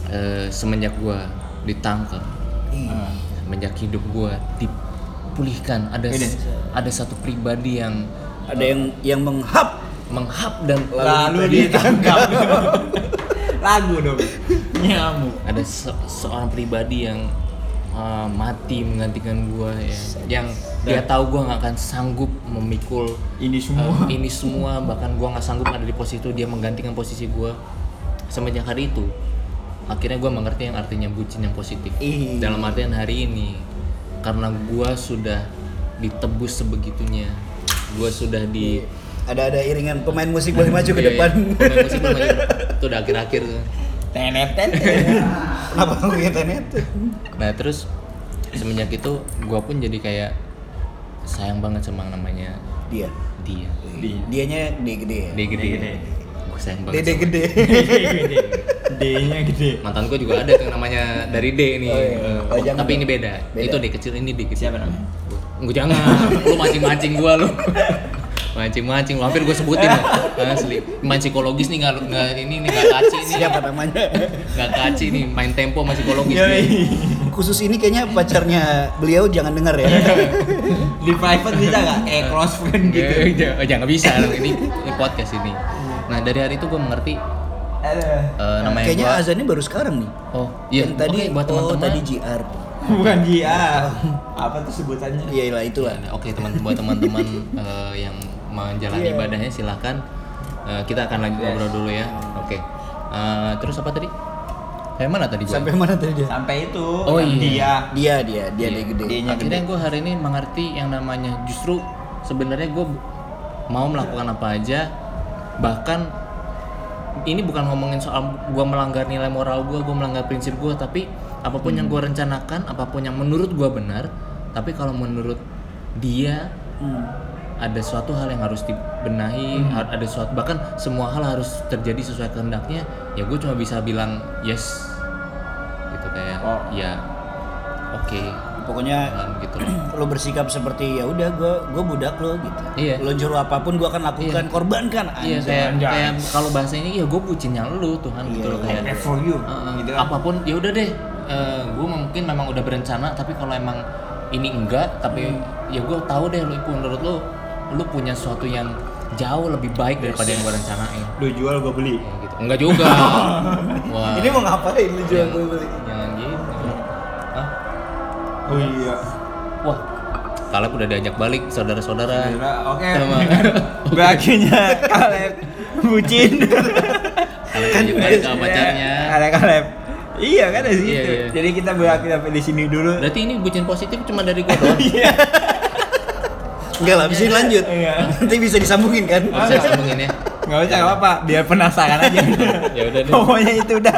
eh, 0.09 0.47
semenjak 0.49 0.93
gua 0.97 1.29
ditangkap 1.63 2.21
Iya. 2.69 3.05
semenjak 3.39 3.75
hidup 3.77 4.01
gua 4.09 4.33
dipulihkan 4.57 5.89
ada 5.89 6.09
Ini. 6.09 6.25
ada 6.73 6.89
satu 6.89 7.13
pribadi 7.17 7.79
yang 7.79 8.09
Ada 8.43 8.65
yang 8.65 8.81
yang 9.03 9.21
menghap 9.23 9.79
menghap 10.09 10.67
dan 10.67 10.83
Lalu 10.91 11.47
ditangkap. 11.63 12.27
Lagu 13.65 14.03
dong. 14.03 14.19
Nyamuk. 14.77 15.31
ada 15.47 15.63
se- 15.63 15.95
seorang 16.05 16.51
pribadi 16.51 17.07
yang 17.07 17.31
uh, 17.95 18.27
mati 18.27 18.83
menggantikan 18.83 19.47
gua 19.49 19.71
ya 19.79 19.95
yang 20.29 20.47
dia 20.83 20.99
tahu 21.03 21.31
gua 21.31 21.41
nggak 21.47 21.59
akan 21.63 21.75
sanggup 21.79 22.31
memikul 22.43 23.15
Ini 23.39 23.55
uh, 23.55 23.63
semua. 23.63 23.95
ini 24.15 24.27
semua 24.27 24.73
bahkan 24.83 25.15
gua 25.15 25.37
nggak 25.37 25.45
sanggup 25.45 25.71
ada 25.71 25.83
di 25.83 25.95
posisi 25.95 26.19
itu 26.19 26.35
dia 26.35 26.45
menggantikan 26.45 26.91
posisi 26.93 27.31
gua 27.31 27.55
semenjak 28.27 28.67
hari 28.67 28.91
itu 28.91 29.07
akhirnya 29.87 30.19
gua 30.19 30.31
mengerti 30.33 30.67
yang 30.67 30.75
artinya 30.75 31.07
bucin 31.07 31.43
yang 31.43 31.55
positif 31.55 31.91
Ih. 31.99 32.39
dalam 32.39 32.59
artian 32.63 32.91
hari 32.91 33.27
ini 33.27 33.55
karena 34.23 34.51
gua 34.67 34.95
sudah 34.95 35.47
ditebus 35.99 36.63
sebegitunya 36.63 37.31
gua 37.95 38.11
sudah 38.11 38.43
di 38.45 38.83
ada 39.23 39.55
ada 39.55 39.63
iringan 39.63 40.03
pemain 40.03 40.27
musik 40.27 40.55
boleh 40.55 40.71
maju 40.75 40.91
ke 40.91 40.99
Iya, 40.99 41.09
depan. 41.15 41.31
iya. 41.31 41.55
Pemain 41.55 41.79
musik 41.87 42.01
boleh 42.01 42.19
maju. 42.19 42.39
itu 42.75 42.85
udah 42.91 42.99
akhir-akhir 42.99 43.43
tuh. 43.47 43.63
Tenet 44.11 44.51
tenet. 44.59 44.83
Aku 45.73 46.11
yang 46.19 46.35
tenet? 46.35 46.65
Nah 47.39 47.51
terus 47.55 47.87
semenjak 48.51 48.91
itu 48.91 49.23
gua 49.47 49.63
pun 49.63 49.79
jadi 49.79 49.95
kayak 49.97 50.31
sayang 51.25 51.59
banget 51.59 51.83
sama 51.83 52.07
namanya 52.09 52.59
Dia. 52.89 53.09
dia. 53.43 53.71
Di. 53.99 54.19
Dianya 54.29 54.75
gede 54.77 54.93
gede 55.07 55.17
ya. 55.17 55.31
Dia 55.33 55.47
gede. 55.47 55.67
gede. 55.79 55.93
Gue 56.51 56.61
sayang 56.61 56.81
banget. 56.85 57.03
Sama 57.07 57.19
gede. 57.25 57.43
Gede. 58.13 58.39
D-nya 58.93 59.39
gede. 59.47 59.69
dia. 59.79 59.83
Mantan 59.83 60.05
gua 60.07 60.19
juga 60.21 60.35
ada 60.45 60.51
tuh 60.53 60.65
yang 60.69 60.75
namanya 60.75 61.03
dari 61.31 61.51
D 61.55 61.61
nih. 61.81 61.91
Oh, 61.91 61.99
iya. 61.99 62.17
Eh, 62.19 62.41
Oh, 62.53 62.59
jangan 62.61 62.79
tapi 62.85 62.93
ini 63.01 63.05
beda. 63.09 63.33
Beda. 63.57 63.65
Itu 63.65 63.77
D 63.81 63.87
kecil 63.89 64.13
ini 64.15 64.31
D 64.37 64.41
kecil. 64.47 64.69
Siapa 64.69 64.77
namanya? 64.79 65.03
Gue 65.63 65.75
jangan. 65.75 65.95
lu 66.43 66.55
mancing-mancing 66.59 67.13
gua 67.17 67.33
lu. 67.39 67.49
Mancing-mancing, 68.53 69.17
lu 69.17 69.25
hampir 69.25 69.49
gue 69.49 69.57
sebutin 69.57 69.89
ya. 69.89 69.97
Asli. 70.53 70.85
Main 71.01 71.17
psikologis 71.17 71.73
nih 71.73 71.89
nggak 71.89 72.05
nggak 72.05 72.27
ini 72.37 72.61
nih 72.61 72.69
nggak 72.69 72.85
kaci 72.85 73.17
nih. 73.25 73.37
Siapa 73.41 73.59
namanya? 73.65 74.13
Nggak 74.53 74.71
kaci 74.77 75.05
nih, 75.09 75.25
main 75.25 75.57
tempo 75.57 75.81
sama 75.81 75.97
psikologis 75.97 76.37
nih. 76.37 76.65
Khusus 77.33 77.59
ini 77.61 77.75
kayaknya 77.75 78.05
pacarnya 78.07 78.63
beliau 78.97 79.25
jangan 79.25 79.51
dengar 79.51 79.73
ya. 79.75 79.89
Di 81.07 81.13
private 81.13 81.57
bisa 81.57 81.77
nggak? 81.77 81.99
Eh 82.05 82.23
close 82.29 82.55
friend 82.61 82.93
gitu. 82.93 83.09
Eh, 83.19 83.33
jangan, 83.33 83.65
jangan 83.65 83.87
bisa 83.89 84.09
ini, 84.31 84.51
ini 84.53 84.93
podcast 84.95 85.33
ini. 85.35 85.53
Nah 86.07 86.21
dari 86.21 86.39
hari 86.39 86.55
itu 86.55 86.69
gue 86.69 86.77
mengerti 86.77 87.17
Aduh. 87.83 88.21
eh, 88.37 88.59
namanya 88.63 88.85
kayaknya 88.85 89.07
gua- 89.09 89.19
azannya 89.19 89.45
baru 89.45 89.63
sekarang 89.65 89.95
nih. 89.99 90.11
Oh 90.31 90.49
iya. 90.69 90.85
Yang 90.85 90.93
tadi 90.95 91.19
Oke, 91.19 91.33
buat 91.33 91.43
oh, 91.43 91.49
teman-teman. 91.51 91.81
tadi 91.81 91.99
JR. 92.05 92.41
Bukan 92.83 93.17
GR. 93.25 93.83
Apa 94.45 94.57
tuh 94.63 94.73
sebutannya? 94.75 95.25
Iya 95.27 95.45
lah 95.51 95.65
itulah. 95.65 95.95
Ya, 95.97 96.11
Oke 96.13 96.31
teman 96.31 96.53
buat 96.61 96.77
teman-teman 96.77 97.25
eh, 97.57 97.93
yang 97.97 98.15
menjalani 98.49 99.09
Iya. 99.09 99.17
ibadahnya 99.17 99.49
silahkan 99.49 99.97
Eh, 100.63 100.79
kita 100.87 101.11
akan 101.11 101.27
lagi 101.27 101.35
ngobrol 101.35 101.71
dulu 101.73 101.91
ya. 101.91 102.07
Oke. 102.39 102.55
Eh, 103.11 103.53
terus 103.59 103.83
apa 103.83 103.91
tadi? 103.91 104.07
Kayak 105.03 105.11
mana 105.11 105.27
tadi 105.27 105.43
gue? 105.43 105.51
Sampai 105.51 105.75
mana 105.75 105.95
tadi 105.99 106.13
dia? 106.15 106.29
Sampai 106.31 106.71
itu. 106.71 106.87
Oh, 107.03 107.19
yang 107.19 107.35
iya. 107.35 107.43
Dia. 107.43 107.75
Dia 107.91 108.17
dia 108.23 108.45
dia 108.55 108.69
dia 108.71 108.85
gede. 108.87 109.03
Dia-nya 109.03 109.35
Akhirnya 109.35 109.61
gede. 109.61 109.69
gue 109.69 109.79
hari 109.83 109.97
ini 109.99 110.13
mengerti 110.15 110.65
yang 110.79 110.95
namanya 110.95 111.43
justru 111.43 111.83
sebenarnya 112.23 112.71
gue 112.71 112.87
mau 113.67 113.91
melakukan 113.91 114.31
apa 114.31 114.47
aja 114.55 114.87
bahkan 115.59 116.07
ini 117.23 117.43
bukan 117.43 117.67
ngomongin 117.67 117.99
soal 117.99 118.31
gue 118.47 118.65
melanggar 118.65 119.05
nilai 119.05 119.27
moral 119.27 119.67
gue, 119.67 119.83
gue 119.83 119.95
melanggar 119.95 120.25
prinsip 120.25 120.55
gue, 120.57 120.73
tapi 120.73 121.07
apa 121.43 121.59
pun 121.59 121.75
yang 121.75 121.87
gue 121.87 121.99
rencanakan, 121.99 122.63
apa 122.65 122.87
pun 122.87 123.03
yang 123.03 123.15
menurut 123.15 123.53
gue 123.53 123.69
benar, 123.69 124.07
tapi 124.51 124.71
kalau 124.73 124.95
menurut 124.95 125.37
dia 125.99 126.51
Hmm. 126.79 127.05
ada 127.59 127.79
suatu 127.79 128.11
hal 128.11 128.27
yang 128.27 128.43
harus 128.43 128.67
dibenahi, 128.67 129.63
har- 129.71 129.87
ada 129.87 130.03
suatu 130.03 130.35
bahkan 130.35 130.59
semua 130.75 131.11
hal 131.11 131.23
harus 131.23 131.63
terjadi 131.69 132.03
sesuai 132.03 132.35
kehendaknya, 132.35 132.83
ya 133.15 133.23
gue 133.23 133.39
cuma 133.39 133.55
bisa 133.55 133.79
bilang 133.79 134.19
yes, 134.43 134.91
kayak 136.13 136.39
Oh. 136.41 136.61
ya 136.71 136.93
oke, 137.93 138.23
Pokoknya 138.63 138.99
jangan 139.11 139.31
gitu. 139.41 139.57
lo 139.99 140.05
bersikap 140.07 140.47
seperti 140.47 140.97
ya 140.97 141.05
udah 141.05 141.29
gue 141.33 141.53
gue 141.69 141.83
budak 141.85 142.15
lo 142.17 142.39
gitu. 142.39 142.63
Iya. 142.77 142.95
Lo 142.99 143.11
juru 143.13 143.35
apa 143.35 143.59
pun 143.59 143.75
gue 143.75 143.85
akan 143.85 144.03
lakukan, 144.05 144.45
korbankan. 144.49 145.11
Iya 145.19 145.39
kayak 145.41 145.69
kayak 145.79 146.13
kalau 146.31 146.49
bahasa 146.49 146.77
ini 146.77 146.97
ya 146.97 147.05
gue 147.05 147.21
bucinnya 147.21 147.67
lu 147.67 147.99
Tuhan 147.99 148.23
gitu 148.31 148.47
Iya, 148.47 148.53
loh 148.53 148.61
kayak 148.61 148.83
Eh, 148.87 148.97
for 148.97 149.19
you. 149.19 149.37
Heeh, 149.37 149.71
Gitu 149.79 149.91
kan. 149.91 149.99
apa 150.01 150.17
pun 150.17 150.35
ya 150.43 150.55
udah 150.55 150.71
deh 150.71 150.89
gue 151.73 151.87
mungkin 151.89 152.23
memang 152.23 152.47
udah 152.47 152.61
berencana 152.61 153.11
tapi 153.13 153.33
kalau 153.33 153.51
emang 153.51 153.81
ini 154.31 154.49
enggak 154.49 155.01
tapi 155.01 155.33
ya 155.69 155.81
gue 155.81 155.99
tahu 156.03 156.25
deh 156.29 156.41
lu 156.41 156.55
menurut 156.63 157.01
lu 157.01 157.15
lu 157.73 157.85
punya 157.87 158.13
sesuatu 158.13 158.45
yang 158.45 158.69
jauh 159.13 159.49
lebih 159.49 159.73
baik 159.73 159.99
daripada 159.99 160.29
yang 160.29 160.41
gue 160.41 160.53
rencanain 160.53 161.05
Lu 161.19 161.29
jual 161.31 161.57
gue 161.59 161.73
beli. 161.73 161.95
ya, 161.97 162.13
gitu 162.21 162.35
enggak 162.39 162.59
juga 162.59 162.85
wah 163.93 164.17
Ini 164.17 164.29
mau 164.29 164.41
ngapain 164.41 164.89
lu 164.89 165.03
jual 165.05 165.19
jangan, 165.21 165.33
gue 165.33 165.45
beli? 165.47 165.67
Oh 168.45 168.59
iya. 168.59 168.95
wah 169.63 169.79
Kaleb 170.49 170.71
udah 170.71 170.87
diajak 170.87 171.15
balik 171.17 171.43
saudara-saudara 171.49 172.29
Oke. 172.69 172.85
Sama- 172.87 173.25
Berakhirnya 173.97 174.61
Kaleb 174.83 175.33
bucin. 175.81 176.31
Kaleb 177.49 177.69
diajak 177.73 177.97
balik 177.97 178.19
ke 178.21 178.31
pacarnya 178.37 178.93
Ada 179.11 179.27
Kaleb. 179.31 179.65
Iya 180.15 180.45
kan 180.53 180.61
dari 180.63 180.77
situ. 180.77 180.93
Iya, 180.93 181.03
iya. 181.03 181.27
Jadi 181.33 181.49
kita 181.57 181.71
berakhir 181.73 182.09
sampai 182.13 182.31
di 182.31 182.43
sini 182.45 182.63
dulu. 182.69 183.01
berarti 183.01 183.21
ini 183.23 183.35
bucin 183.41 183.65
positif 183.65 183.99
cuma 184.05 184.21
dari 184.21 184.45
gue 184.45 184.53
doang 184.53 184.77
Enggak 186.83 186.97
lah, 186.99 187.07
bisa 187.07 187.23
lanjut. 187.27 187.65
Iya. 187.65 187.95
Nanti 188.21 188.37
bisa 188.37 188.57
disambungin 188.59 189.07
kan? 189.07 189.23
Oh, 189.31 189.39
bisa 189.41 189.57
sambungin 189.63 190.03
ya 190.03 190.09
Nggak 190.43 190.59
usah 190.61 190.77
nggak 190.77 190.89
apa-apa, 190.91 191.13
biar 191.25 191.43
penasaran 191.47 191.99
aja. 192.03 192.21
Ya 192.77 192.83
udah 192.91 193.01
deh. 193.01 193.13
Pokoknya 193.13 193.53
itu 193.57 193.73
udah. 193.79 193.97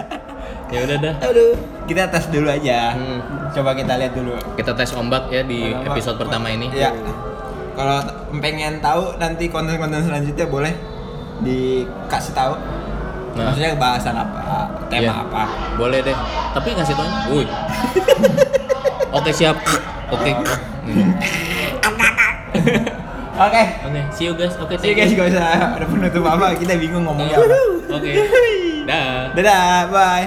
ya 0.69 0.79
udah 0.83 0.97
dah 0.99 1.15
Aduh. 1.25 1.55
Kita 1.85 2.09
tes 2.09 2.25
dulu 2.27 2.49
aja. 2.49 2.93
Hmm. 2.93 3.19
Coba 3.51 3.73
kita 3.73 3.95
lihat 3.95 4.13
dulu. 4.13 4.35
kita 4.55 4.73
tes 4.73 4.91
ombak 4.93 5.29
ya 5.29 5.43
di 5.43 5.69
Ombak. 5.69 5.93
episode 5.93 6.17
pertama 6.17 6.49
ini 6.49 6.67
Iya. 6.71 6.91
Kalau 7.73 7.99
pengen 8.37 8.79
tahu 8.79 9.15
nanti 9.17 9.47
konten-konten 9.47 10.01
selanjutnya 10.01 10.47
boleh 10.47 10.73
dikasih 11.41 12.33
tahu. 12.33 12.55
Nah. 13.35 13.51
Maksudnya 13.51 13.75
bahasan 13.75 14.15
apa, 14.15 14.41
tema 14.87 15.03
Iya. 15.05 15.13
apa. 15.21 15.43
boleh 15.75 15.99
deh 16.01 16.15
tapi 16.55 16.71
ngasih 16.71 16.95
tau 16.95 17.11
woi 17.29 17.43
oke 19.19 19.27
siap 19.29 19.59
oke 20.07 20.31
Hmm. 20.87 21.11
Oke. 23.35 23.63
oke 23.83 24.01
see 24.13 24.25
you 24.25 24.35
guys 24.35 24.55
oke 24.55 24.79
See 24.79 24.89
you 24.89 24.97
guys, 24.97 25.11
gak 25.11 25.35
usah 25.35 25.75
ada 25.75 25.83
penutup 25.83 26.23
apa, 26.23 26.55
kita 26.55 26.79
bingung 26.79 27.03
ngomongnya 27.03 27.35
apa. 27.43 27.57
oke 27.91 28.11
dah 28.87 29.35
Dadah, 29.35 29.91
bye. 29.91 30.27